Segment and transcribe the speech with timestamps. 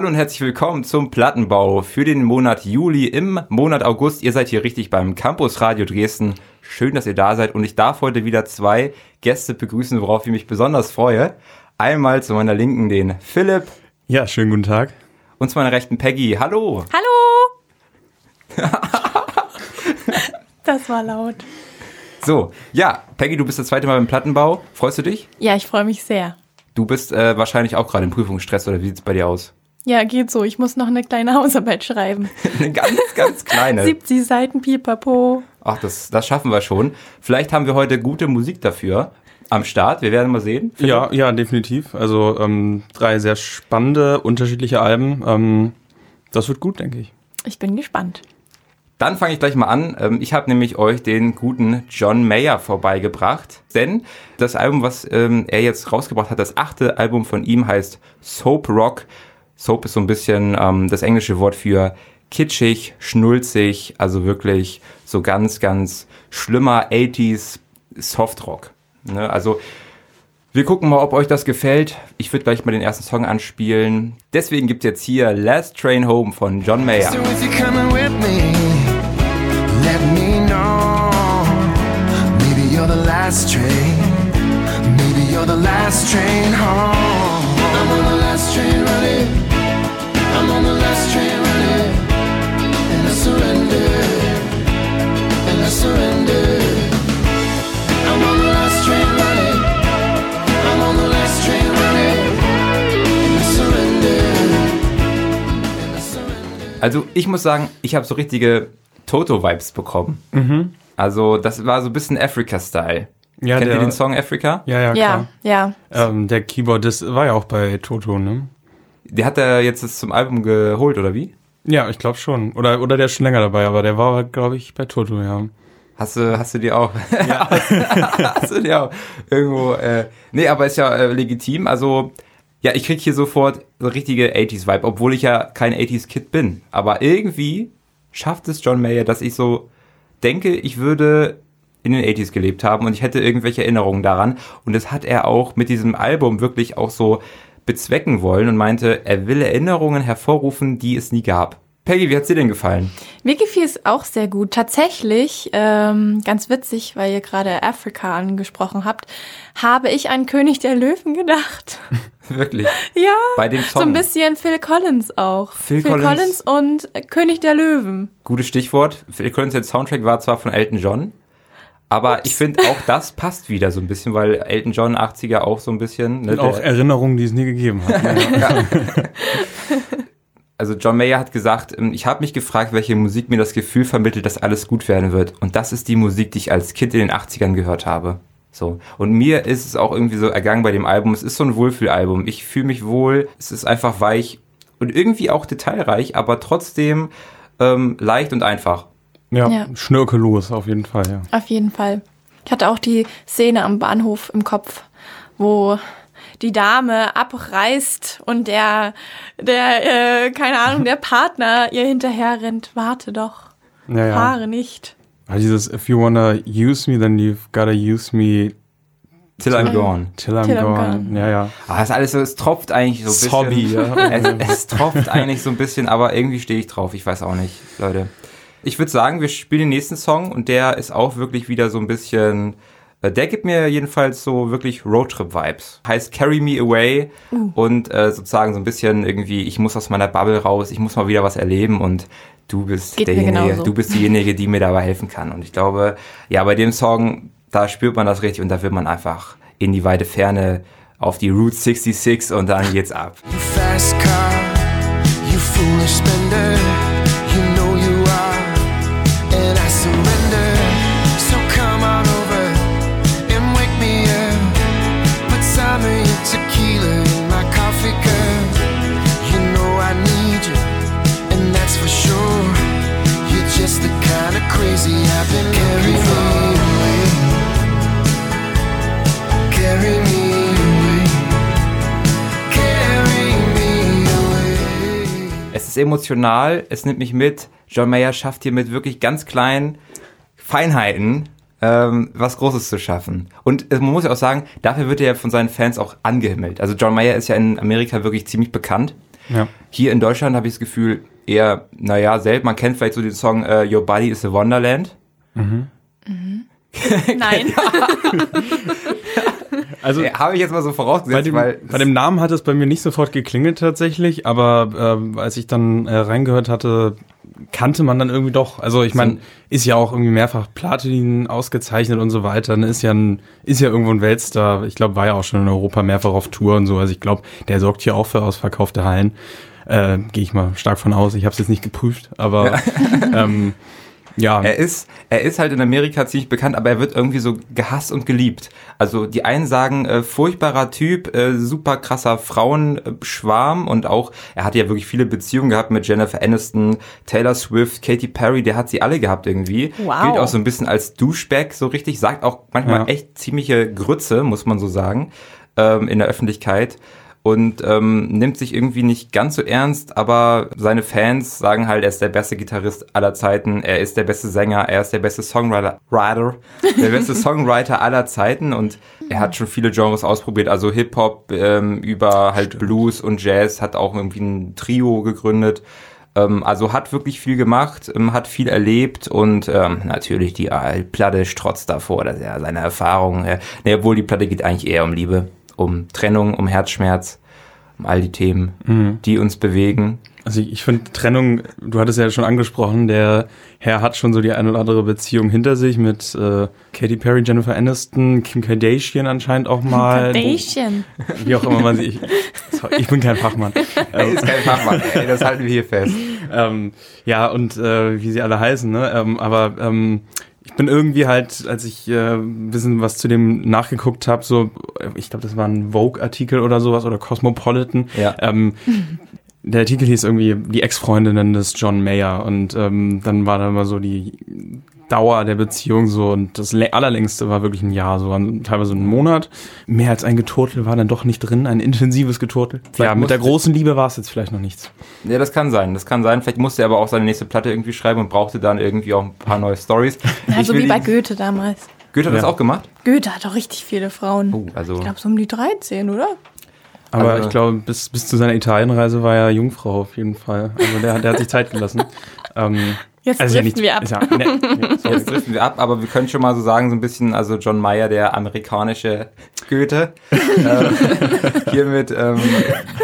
[0.00, 4.22] Hallo und herzlich willkommen zum Plattenbau für den Monat Juli im Monat August.
[4.22, 6.36] Ihr seid hier richtig beim Campus Radio Dresden.
[6.62, 10.32] Schön, dass ihr da seid und ich darf heute wieder zwei Gäste begrüßen, worauf ich
[10.32, 11.34] mich besonders freue.
[11.76, 13.64] Einmal zu meiner Linken den Philipp.
[14.06, 14.94] Ja, schönen guten Tag.
[15.36, 16.38] Und zu meiner Rechten Peggy.
[16.40, 16.82] Hallo.
[16.94, 18.66] Hallo.
[20.64, 21.36] das war laut.
[22.24, 24.62] So, ja, Peggy, du bist das zweite Mal beim Plattenbau.
[24.72, 25.28] Freust du dich?
[25.40, 26.38] Ja, ich freue mich sehr.
[26.74, 29.52] Du bist äh, wahrscheinlich auch gerade im Prüfungsstress oder wie sieht's bei dir aus?
[29.86, 30.44] Ja, geht so.
[30.44, 32.28] Ich muss noch eine kleine Hausarbeit schreiben.
[32.58, 33.84] eine ganz, ganz kleine.
[33.84, 35.42] 70 Seiten Pipapo.
[35.62, 36.92] Ach, das, das schaffen wir schon.
[37.20, 39.12] Vielleicht haben wir heute gute Musik dafür
[39.48, 40.02] am Start.
[40.02, 40.72] Wir werden mal sehen.
[40.74, 40.90] Philipp.
[40.90, 41.94] Ja, ja, definitiv.
[41.94, 45.22] Also ähm, drei sehr spannende, unterschiedliche Alben.
[45.26, 45.72] Ähm,
[46.30, 47.12] das wird gut, denke ich.
[47.44, 48.22] Ich bin gespannt.
[48.98, 49.96] Dann fange ich gleich mal an.
[49.98, 53.62] Ähm, ich habe nämlich euch den guten John Mayer vorbeigebracht.
[53.74, 54.02] Denn
[54.36, 58.68] das Album, was ähm, er jetzt rausgebracht hat, das achte Album von ihm heißt Soap
[58.68, 59.06] Rock.
[59.60, 61.94] Soap ist so ein bisschen ähm, das englische Wort für
[62.30, 67.58] kitschig, schnulzig, also wirklich so ganz, ganz schlimmer 80s
[67.94, 68.70] Softrock.
[69.04, 69.28] Ne?
[69.28, 69.60] Also
[70.54, 71.98] wir gucken mal, ob euch das gefällt.
[72.16, 74.14] Ich würde gleich mal den ersten Song anspielen.
[74.32, 77.12] Deswegen gibt es jetzt hier Last Train Home von John Mayer.
[77.12, 77.18] So
[85.56, 86.39] last train.
[106.80, 108.68] Also ich muss sagen, ich habe so richtige
[109.06, 110.22] Toto-Vibes bekommen.
[110.32, 110.74] Mhm.
[110.96, 113.08] Also das war so ein bisschen Africa-Style.
[113.42, 114.62] Ja, Kennt der, ihr den Song Africa?
[114.66, 115.28] Ja, ja, klar.
[115.42, 116.08] Ja, ja.
[116.08, 118.48] Ähm, der Keyboardist war ja auch bei Toto, ne?
[119.04, 121.34] Der hat er jetzt das zum Album geholt, oder wie?
[121.64, 122.52] Ja, ich glaube schon.
[122.52, 125.46] Oder, oder der ist schon länger dabei, aber der war, glaube ich, bei Toto, ja.
[125.96, 126.92] Hast du, hast du dir auch,
[127.28, 127.48] ja.
[128.40, 128.90] hast du dir auch
[129.30, 131.66] irgendwo, äh, nee, aber ist ja äh, legitim.
[131.66, 132.12] Also,
[132.62, 136.62] ja, ich krieg hier sofort so richtige 80s-Vibe, obwohl ich ja kein 80s-Kid bin.
[136.70, 137.70] Aber irgendwie
[138.12, 139.70] schafft es John Mayer, dass ich so
[140.22, 141.40] denke, ich würde
[141.82, 144.38] in den 80s gelebt haben und ich hätte irgendwelche Erinnerungen daran.
[144.66, 147.22] Und das hat er auch mit diesem Album wirklich auch so
[147.64, 151.60] bezwecken wollen und meinte, er will Erinnerungen hervorrufen, die es nie gab.
[151.90, 152.88] Peggy, wie hat's dir denn gefallen?
[153.24, 154.52] Mir gefiel es auch sehr gut.
[154.52, 159.06] Tatsächlich, ähm, ganz witzig, weil ihr gerade Afrika angesprochen habt,
[159.60, 161.80] habe ich an König der Löwen gedacht.
[162.28, 162.68] Wirklich?
[162.94, 163.16] Ja.
[163.36, 163.82] Bei dem Song.
[163.82, 165.52] So ein bisschen Phil Collins auch.
[165.52, 166.44] Phil, Phil Collins.
[166.44, 166.86] Collins.
[166.92, 168.08] und König der Löwen.
[168.22, 169.04] Gutes Stichwort.
[169.10, 171.12] Phil Collins, der Soundtrack war zwar von Elton John,
[171.88, 172.22] aber Ups.
[172.26, 175.72] ich finde auch das passt wieder so ein bisschen, weil Elton John 80er auch so
[175.72, 176.20] ein bisschen.
[176.20, 178.00] Ne, auch Erinnerungen, die es nie gegeben hat.
[178.40, 178.64] ja.
[180.60, 183.86] Also John Mayer hat gesagt, ähm, ich habe mich gefragt, welche Musik mir das Gefühl
[183.86, 185.32] vermittelt, dass alles gut werden wird.
[185.40, 188.20] Und das ist die Musik, die ich als Kind in den 80ern gehört habe.
[188.52, 188.78] So.
[188.98, 191.14] Und mir ist es auch irgendwie so ergangen bei dem Album.
[191.14, 192.26] Es ist so ein Wohlfühlalbum.
[192.26, 193.30] Ich fühle mich wohl.
[193.38, 194.38] Es ist einfach weich
[194.78, 197.08] und irgendwie auch detailreich, aber trotzdem
[197.58, 198.84] ähm, leicht und einfach.
[199.30, 199.66] Ja, ja.
[199.74, 201.22] schnörkellos auf jeden Fall, ja.
[201.30, 202.02] Auf jeden Fall.
[202.44, 204.82] Ich hatte auch die Szene am Bahnhof im Kopf,
[205.38, 205.78] wo
[206.42, 208.94] die Dame abreißt und der,
[209.40, 212.70] der, äh, keine Ahnung, der Partner ihr hinterher rennt.
[212.74, 213.50] Warte doch.
[213.88, 214.14] Ja, ja.
[214.14, 214.96] Fahre nicht.
[215.26, 218.54] Also dieses If you wanna use me, then you've gotta use me
[219.40, 220.08] Till I'm gone.
[220.16, 221.04] Till I'm, Till I'm gone.
[221.04, 221.18] gone.
[221.18, 221.50] Ja, ja.
[221.66, 223.90] Ah, das ist alles so, es tropft eigentlich so ein bisschen.
[223.90, 224.10] Hobby, ja.
[224.10, 226.94] es, es tropft eigentlich so ein bisschen, aber irgendwie stehe ich drauf.
[226.94, 228.08] Ich weiß auch nicht, Leute.
[228.62, 231.78] Ich würde sagen, wir spielen den nächsten Song und der ist auch wirklich wieder so
[231.78, 232.54] ein bisschen.
[233.02, 235.80] Äh, der gibt mir jedenfalls so wirklich Roadtrip-Vibes.
[235.86, 237.52] Heißt Carry Me Away uh.
[237.54, 240.96] und äh, sozusagen so ein bisschen irgendwie, ich muss aus meiner Bubble raus, ich muss
[240.96, 242.06] mal wieder was erleben und
[242.48, 245.32] du bist Geht derjenige, du bist diejenige, die mir dabei helfen kann.
[245.32, 245.96] Und ich glaube,
[246.28, 249.72] ja, bei dem Song, da spürt man das richtig und da will man einfach in
[249.72, 250.62] die weite Ferne
[250.98, 253.16] auf die Route 66 und dann geht's ab.
[253.54, 254.39] Fast car,
[285.80, 287.48] emotional, es nimmt mich mit.
[287.68, 289.78] John Mayer schafft hier mit wirklich ganz kleinen
[290.36, 291.28] Feinheiten
[291.62, 293.28] ähm, was Großes zu schaffen.
[293.44, 296.60] Und man muss ja auch sagen, dafür wird er ja von seinen Fans auch angehimmelt.
[296.60, 298.94] Also John Mayer ist ja in Amerika wirklich ziemlich bekannt.
[299.28, 299.46] Ja.
[299.70, 302.46] Hier in Deutschland habe ich das Gefühl, eher, naja, selten.
[302.46, 304.96] Man kennt vielleicht so den Song uh, Your Body is a Wonderland.
[305.34, 305.68] Mhm.
[306.06, 306.46] mhm.
[307.18, 307.52] Nein.
[309.82, 312.30] also ja, habe ich jetzt mal so vorausgesetzt, bei dem, weil bei dem Namen hat
[312.30, 316.96] es bei mir nicht sofort geklingelt tatsächlich, aber äh, als ich dann äh, reingehört hatte,
[317.52, 318.58] kannte man dann irgendwie doch.
[318.58, 319.18] Also ich meine,
[319.48, 322.54] ist ja auch irgendwie mehrfach Platin ausgezeichnet und so weiter.
[322.54, 324.64] Dann ist ja ein, ist ja irgendwo ein Weltstar.
[324.64, 326.78] Ich glaube, war ja auch schon in Europa mehrfach auf Tour und so.
[326.78, 329.12] Also ich glaube, der sorgt hier auch für ausverkaufte Hallen.
[329.66, 331.14] Äh, Gehe ich mal stark von aus.
[331.14, 332.60] Ich habe es jetzt nicht geprüft, aber
[333.14, 333.54] ähm,
[334.16, 334.42] ja.
[334.42, 337.92] Er ist, er ist halt in Amerika ziemlich bekannt, aber er wird irgendwie so gehasst
[337.92, 338.50] und geliebt.
[338.78, 344.58] Also die einen sagen, äh, furchtbarer Typ, äh, super krasser Frauenschwarm und auch, er hatte
[344.58, 348.82] ja wirklich viele Beziehungen gehabt mit Jennifer Aniston, Taylor Swift, Katy Perry, der hat sie
[348.82, 349.72] alle gehabt irgendwie.
[349.78, 350.02] Wow.
[350.02, 352.86] Gilt auch so ein bisschen als Douchebag, so richtig, sagt auch manchmal ja.
[352.86, 355.12] echt ziemliche Grütze, muss man so sagen,
[355.56, 356.76] ähm, in der Öffentlichkeit
[357.22, 361.90] und ähm, nimmt sich irgendwie nicht ganz so ernst, aber seine Fans sagen halt, er
[361.90, 365.22] ist der beste Gitarrist aller Zeiten, er ist der beste Sänger, er ist der beste
[365.22, 366.36] Songwriter, Rider,
[366.80, 368.54] der beste Songwriter aller Zeiten.
[368.54, 368.78] Und
[369.10, 373.76] er hat schon viele Genres ausprobiert, also Hip-Hop ähm, über halt Blues und Jazz, hat
[373.76, 375.62] auch irgendwie ein Trio gegründet.
[376.14, 380.50] Ähm, also hat wirklich viel gemacht, ähm, hat viel erlebt und ähm, natürlich die
[380.90, 384.84] Platte strotzt davor, dass er seine Erfahrungen, äh, ne, obwohl die Platte geht eigentlich eher
[384.84, 385.28] um Liebe
[385.60, 387.20] um Trennung, um Herzschmerz,
[387.78, 388.98] um all die Themen, mhm.
[389.04, 389.98] die uns bewegen.
[390.24, 393.28] Also ich, ich finde Trennung, du hattest ja schon angesprochen, der
[393.58, 397.22] Herr hat schon so die eine oder andere Beziehung hinter sich mit äh, Katy Perry,
[397.24, 400.12] Jennifer Aniston, Kim Kardashian anscheinend auch mal.
[400.12, 400.84] Kardashian.
[400.96, 401.98] Wo, wie auch immer man sich.
[402.02, 403.52] Ich, ich bin kein Fachmann.
[403.92, 405.94] er ist kein Fachmann, ey, das halten wir hier fest.
[406.32, 406.72] Ähm,
[407.06, 408.92] ja, und äh, wie sie alle heißen, ne?
[408.94, 410.02] Ähm, aber ähm,
[410.60, 414.50] bin irgendwie halt, als ich äh, ein bisschen was zu dem nachgeguckt habe, so,
[414.94, 417.88] ich glaube, das war ein Vogue-Artikel oder sowas oder Cosmopolitan.
[417.96, 418.14] Ja.
[418.20, 418.52] Ähm,
[419.42, 423.64] der Artikel hieß irgendwie die Ex-Freundinnen des John Mayer und ähm, dann war da immer
[423.64, 424.12] so die
[424.90, 428.10] Dauer der Beziehung so und das allerlängste war wirklich ein Jahr, so
[428.42, 429.30] teilweise ein Monat.
[429.66, 432.60] Mehr als ein Geturtel war dann doch nicht drin, ein intensives Geturtel.
[432.72, 434.70] Vielleicht ja, mit der großen Liebe war es jetzt vielleicht noch nichts.
[435.04, 436.22] Ja, das kann sein, das kann sein.
[436.22, 439.04] Vielleicht musste er aber auch seine nächste Platte irgendwie schreiben und brauchte dann irgendwie auch
[439.04, 439.98] ein paar neue Stories.
[440.28, 441.68] Ja, so wie bei Goethe damals.
[441.92, 442.20] Goethe hat ja.
[442.20, 442.68] das auch gemacht?
[442.84, 444.32] Goethe hat doch richtig viele Frauen.
[444.32, 446.08] Oh, also ich glaube so um die 13, oder?
[446.92, 450.50] Aber also, ich glaube, bis, bis zu seiner Italienreise war er Jungfrau auf jeden Fall.
[450.58, 451.84] Also der, der hat sich Zeit gelassen.
[452.36, 454.10] ähm, Jetzt also driften ja nicht, wir ab.
[454.10, 456.80] Ja, ne, Jetzt driften wir ab, aber wir können schon mal so sagen, so ein
[456.80, 459.08] bisschen, also John Mayer, der amerikanische
[459.48, 462.20] Goethe, äh, hiermit ähm,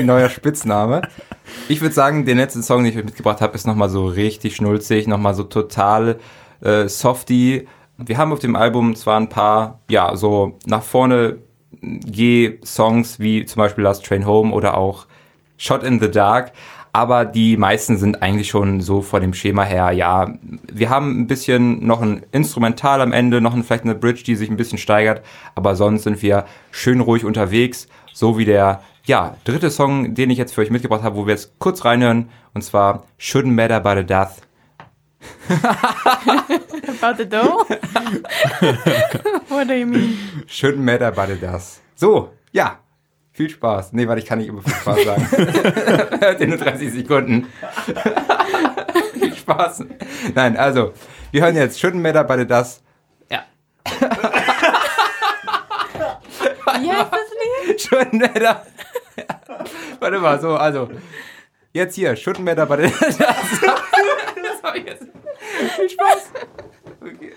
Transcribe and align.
neuer 0.01 0.31
Spitzname. 0.31 1.03
Ich 1.69 1.83
würde 1.83 1.95
sagen, 1.95 2.25
den 2.25 2.39
letzten 2.39 2.63
Song, 2.63 2.83
den 2.83 2.93
ich 2.93 2.99
euch 2.99 3.05
mitgebracht 3.05 3.43
habe, 3.43 3.55
ist 3.55 3.67
nochmal 3.67 3.91
so 3.91 4.07
richtig 4.07 4.57
schnulzig, 4.57 5.07
nochmal 5.07 5.35
so 5.35 5.45
total 5.45 6.19
äh, 6.63 6.89
softy. 6.89 7.69
Wir 7.99 8.17
haben 8.17 8.33
auf 8.33 8.39
dem 8.39 8.57
Album 8.57 8.97
zwar 8.97 9.21
ein 9.21 9.29
paar, 9.29 9.81
ja, 9.91 10.17
so 10.17 10.59
nach 10.65 10.83
vorne 10.83 11.39
geh 11.83 12.59
Songs 12.65 13.21
wie 13.21 13.45
zum 13.45 13.61
Beispiel 13.61 13.85
Last 13.85 14.05
Train 14.05 14.27
Home 14.27 14.53
oder 14.53 14.77
auch 14.77 15.07
Shot 15.59 15.83
in 15.83 16.01
the 16.01 16.11
Dark, 16.11 16.53
aber 16.97 17.27
die 17.27 17.59
meisten 17.59 17.99
sind 17.99 18.23
eigentlich 18.23 18.49
schon 18.49 18.81
so 18.81 19.03
vor 19.03 19.21
dem 19.21 19.35
Schema 19.35 19.65
her, 19.65 19.93
ja, 19.93 20.33
wir 20.73 20.89
haben 20.89 21.21
ein 21.21 21.27
bisschen 21.27 21.87
noch 21.87 22.01
ein 22.01 22.25
Instrumental 22.33 23.03
am 23.03 23.13
Ende, 23.13 23.43
noch 23.43 23.53
ein, 23.53 23.65
vielleicht 23.65 23.85
eine 23.85 23.95
Bridge, 23.95 24.23
die 24.25 24.35
sich 24.35 24.49
ein 24.49 24.57
bisschen 24.57 24.79
steigert, 24.79 25.21
aber 25.55 25.77
sonst 25.77 26.05
sind 26.05 26.23
wir 26.23 26.47
schön 26.71 27.01
ruhig 27.01 27.27
unterwegs, 27.27 27.87
so 28.15 28.39
wie 28.39 28.47
der, 28.47 28.81
ja, 29.05 29.37
dritte 29.45 29.71
Song, 29.71 30.15
den 30.15 30.31
ich 30.31 30.39
jetzt 30.39 30.55
für 30.55 30.63
euch 30.63 30.71
mitgebracht 30.71 31.03
habe, 31.03 31.17
wo 31.17 31.27
wir 31.27 31.35
jetzt 31.35 31.59
kurz 31.59 31.85
reinhören, 31.85 32.31
und 32.55 32.63
zwar 32.63 33.05
Shouldn't 33.21 33.53
Matter 33.53 33.77
About 33.77 34.01
a 34.01 34.03
Death. 34.03 34.41
about 35.51 37.19
the 37.19 37.27
dough? 37.29 37.67
What 39.51 39.69
do 39.69 39.75
you 39.75 39.87
mean? 39.87 40.17
Shouldn't 40.47 40.79
matter 40.79 41.09
about 41.09 41.31
a 41.31 41.35
death. 41.35 41.83
So, 41.95 42.31
ja, 42.53 42.79
viel 43.37 43.51
Spaß. 43.51 43.93
Nee, 43.93 44.09
warte, 44.09 44.23
ich 44.23 44.27
kann 44.27 44.39
nicht 44.39 44.49
immer 44.49 44.63
viel 44.63 44.73
Spaß 44.73 45.05
sagen. 45.05 45.29
Hört 46.21 46.41
ihr 46.41 46.47
nur 46.47 46.57
30 46.57 46.91
Sekunden. 46.91 47.53
viel 49.13 49.35
Spaß. 49.35 49.85
Nein, 50.35 50.57
also, 50.57 50.95
wir 51.33 51.43
hören 51.43 51.55
jetzt 51.55 51.79
Shouldn't 51.79 52.01
Matter 52.01 52.25
bei 52.25 52.43
das. 52.45 52.83
Ja. 53.31 53.45
Wie 56.81 56.91
heißt 56.91 57.13
das 57.13 57.31
Lied? 57.67 57.81
Shouldn't 57.81 58.19
Matter. 58.19 58.63
Warte 60.01 60.19
mal, 60.19 60.41
so, 60.41 60.57
also. 60.57 60.89
Jetzt 61.73 61.95
hier, 61.95 62.17
Shouldn't 62.17 62.41
Matter 62.41 62.65
bei 62.65 62.77
das. 62.77 62.93
das 63.19 63.21
hab 64.63 64.77
ich 64.77 64.87
jetzt. 64.87 65.05
Viel 65.77 65.91
Spaß. 65.91 66.31
Okay. 67.03 67.33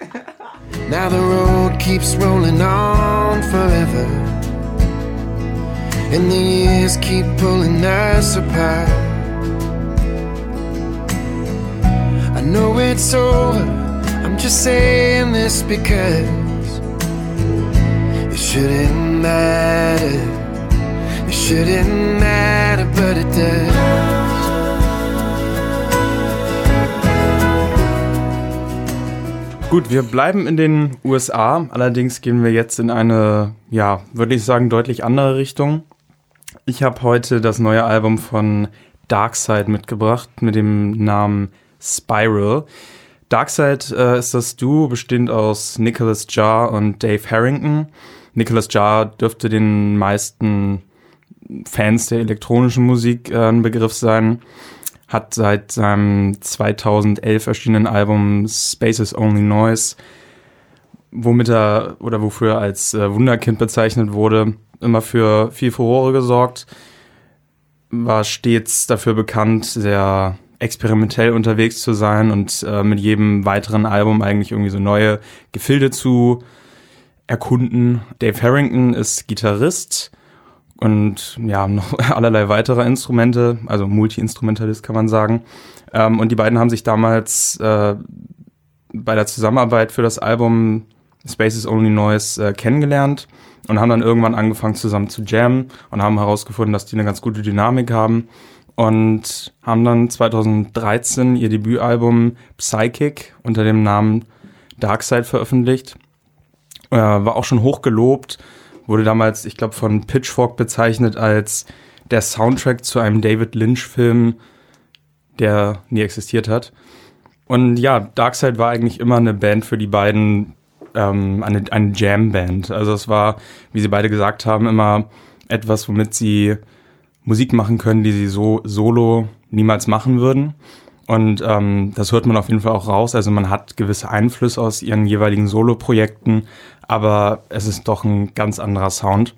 Now 0.90 1.10
the 1.10 1.18
road 1.18 1.78
keeps 1.78 2.16
rolling 2.16 2.62
on 2.62 3.44
forever. 3.44 4.49
And 6.12 6.32
the 6.32 6.38
years 6.38 6.98
keep 6.98 7.26
pulling 7.38 7.84
us 7.86 8.36
apart. 8.36 8.90
I 12.36 12.42
know 12.42 12.80
it's 12.80 13.14
over, 13.14 13.60
I'm 14.26 14.38
just 14.38 14.64
saying 14.64 15.32
this 15.34 15.62
because 15.62 16.80
it 18.34 18.40
shouldn't 18.40 19.22
matter. 19.22 20.40
It 21.28 21.34
shouldn't 21.34 22.20
matter, 22.20 22.86
but 22.96 23.18
it 23.18 23.30
does. 23.36 24.00
Gut, 29.70 29.92
wir 29.92 30.02
bleiben 30.02 30.48
in 30.48 30.58
den 30.58 30.98
USA. 31.04 31.68
Allerdings 31.70 32.22
gehen 32.22 32.44
wir 32.44 32.52
jetzt 32.52 32.80
in 32.80 32.90
eine, 32.90 33.54
ja, 33.70 34.02
würde 34.14 34.34
ich 34.34 34.44
sagen, 34.44 34.72
deutlich 34.72 35.04
andere 35.04 35.36
Richtung. 35.36 35.84
Ich 36.70 36.84
habe 36.84 37.02
heute 37.02 37.42
das 37.42 37.58
neue 37.58 37.84
Album 37.84 38.20
von 38.20 38.68
Darkseid 39.08 39.68
mitgebracht 39.68 40.44
mit 40.44 40.54
dem 40.54 40.92
Namen 41.04 41.50
Spiral. 41.82 42.66
Darkseid 43.28 43.90
äh, 43.90 44.20
ist 44.20 44.36
das 44.36 44.56
Duo 44.56 44.88
bestehend 44.88 45.32
aus 45.32 45.80
Nicholas 45.80 46.28
Jarr 46.30 46.72
und 46.72 47.02
Dave 47.02 47.24
Harrington. 47.32 47.88
Nicholas 48.36 48.68
Jarr 48.70 49.08
dürfte 49.08 49.50
den 49.50 49.98
meisten 49.98 50.84
Fans 51.66 52.06
der 52.06 52.20
elektronischen 52.20 52.86
Musik 52.86 53.32
äh, 53.32 53.50
ein 53.50 53.64
Begriff 53.64 53.94
sein. 53.94 54.40
Hat 55.08 55.34
seit 55.34 55.72
seinem 55.72 56.40
2011 56.40 57.48
erschienenen 57.48 57.88
Album 57.88 58.46
Spaces 58.48 59.18
Only 59.18 59.42
Noise, 59.42 59.96
womit 61.10 61.50
er 61.50 61.96
oder 62.00 62.22
wofür 62.22 62.52
er 62.52 62.60
als 62.60 62.94
äh, 62.94 63.12
Wunderkind 63.12 63.58
bezeichnet 63.58 64.14
wurde, 64.14 64.54
immer 64.82 65.02
für 65.02 65.52
viel 65.52 65.72
Furore 65.72 66.14
gesorgt. 66.14 66.66
war 67.92 68.24
stets 68.24 68.88
dafür 68.88 69.14
bekannt, 69.14 69.66
sehr 69.66 70.38
experimentell 70.60 71.32
unterwegs 71.32 71.82
zu 71.82 71.94
sein 71.94 72.32
und 72.32 72.64
äh, 72.68 72.84
mit 72.84 73.00
jedem 73.00 73.46
weiteren 73.46 73.86
Album 73.86 74.22
eigentlich 74.22 74.52
irgendwie 74.52 74.70
so 74.70 74.80
neue 74.80 75.20
Gefilde 75.52 75.90
zu 75.90 76.44
erkunden. 77.28 78.02
Dave 78.20 78.42
Harrington 78.42 78.94
ist 78.94 79.28
Gitarrist 79.28 80.12
und 80.78 81.38
ja, 81.44 81.68
noch 81.68 81.98
allerlei 82.12 82.50
weitere 82.50 82.86
Instrumente, 82.86 83.58
also 83.68 83.88
Multi-Instrumentalist 83.88 84.84
kann 84.84 84.96
man 84.96 85.08
sagen. 85.08 85.44
Ähm, 85.94 86.20
und 86.20 86.30
die 86.30 86.36
beiden 86.36 86.60
haben 86.60 86.70
sich 86.70 86.84
damals 86.84 87.58
äh, 87.58 87.96
bei 88.94 89.16
der 89.16 89.26
Zusammenarbeit 89.26 89.92
für 89.92 90.02
das 90.02 90.20
Album 90.20 90.86
Space 91.28 91.56
is 91.56 91.68
Only 91.68 91.90
Noise 91.90 92.50
äh, 92.50 92.54
kennengelernt 92.54 93.28
und 93.70 93.80
haben 93.80 93.90
dann 93.90 94.02
irgendwann 94.02 94.36
angefangen 94.36 94.76
zusammen 94.76 95.10
zu 95.10 95.22
jammen 95.22 95.68
und 95.92 96.02
haben 96.02 96.18
herausgefunden, 96.18 96.74
dass 96.74 96.88
die 96.88 96.96
eine 96.96 97.06
ganz 97.06 97.22
gute 97.22 97.44
Dynamik 97.44 97.92
haben 97.92 98.28
und 98.76 99.54
haben 99.62 99.84
dann 99.84 100.10
2013 100.10 101.36
ihr 101.36 101.50
Debütalbum 101.50 102.36
Psychic 102.58 103.36
unter 103.44 103.64
dem 103.64 103.84
Namen 103.84 104.26
Darkside 104.80 105.24
veröffentlicht. 105.24 105.98
Äh, 106.90 106.98
war 106.98 107.36
auch 107.36 107.44
schon 107.44 107.62
hoch 107.62 107.84
gelobt, 107.84 108.40
wurde 108.88 109.04
damals, 109.04 109.46
ich 109.46 109.56
glaube, 109.56 109.76
von 109.76 110.08
Pitchfork 110.08 110.58
bezeichnet 110.58 111.16
als 111.16 111.68
der 112.10 112.22
Soundtrack 112.22 112.84
zu 112.84 113.00
einem 113.00 113.22
David 113.22 113.54
Lynch-Film, 113.54 114.36
der 115.38 115.84
nie 115.90 116.02
existiert 116.02 116.48
hat. 116.48 116.74
Und 117.46 117.78
ja, 117.78 118.00
Darkside 118.00 118.58
war 118.58 118.72
eigentlich 118.72 119.00
immer 119.00 119.18
eine 119.18 119.36
Band 119.36 119.64
für 119.66 119.78
die 119.78 119.88
beiden, 119.88 120.54
ähm, 120.96 121.44
eine, 121.44 121.64
eine 121.72 121.94
Jam-Band. 121.94 122.72
Also 122.72 122.94
es 122.94 123.08
war, 123.08 123.38
wie 123.74 123.80
sie 123.80 123.88
beide 123.88 124.10
gesagt 124.10 124.46
haben, 124.46 124.68
immer 124.68 125.06
etwas, 125.48 125.88
womit 125.90 126.14
sie 126.14 126.56
Musik 127.24 127.54
machen 127.54 127.78
können, 127.78 128.04
die 128.04 128.12
sie 128.12 128.28
so 128.28 128.62
solo 128.64 129.28
niemals 129.52 129.88
machen 129.88 130.20
würden. 130.20 130.56
Und 131.08 131.44
ähm, 131.46 131.92
das 131.96 132.12
hört 132.12 132.28
man 132.28 132.38
auf 132.38 132.50
jeden 132.50 132.62
Fall 132.62 132.72
auch 132.72 132.88
raus. 132.88 133.16
Also 133.16 133.32
man 133.32 133.50
hat 133.50 133.78
gewisse 133.78 134.10
Einflüsse 134.10 134.62
aus 134.62 134.84
ihren 134.84 135.08
jeweiligen 135.08 135.48
Solo-Projekten, 135.48 136.44
aber 136.88 137.44
es 137.50 137.66
ist 137.66 137.88
doch 137.88 138.04
ein 138.04 138.36
ganz 138.36 138.60
anderer 138.60 138.92
Sound. 138.92 139.36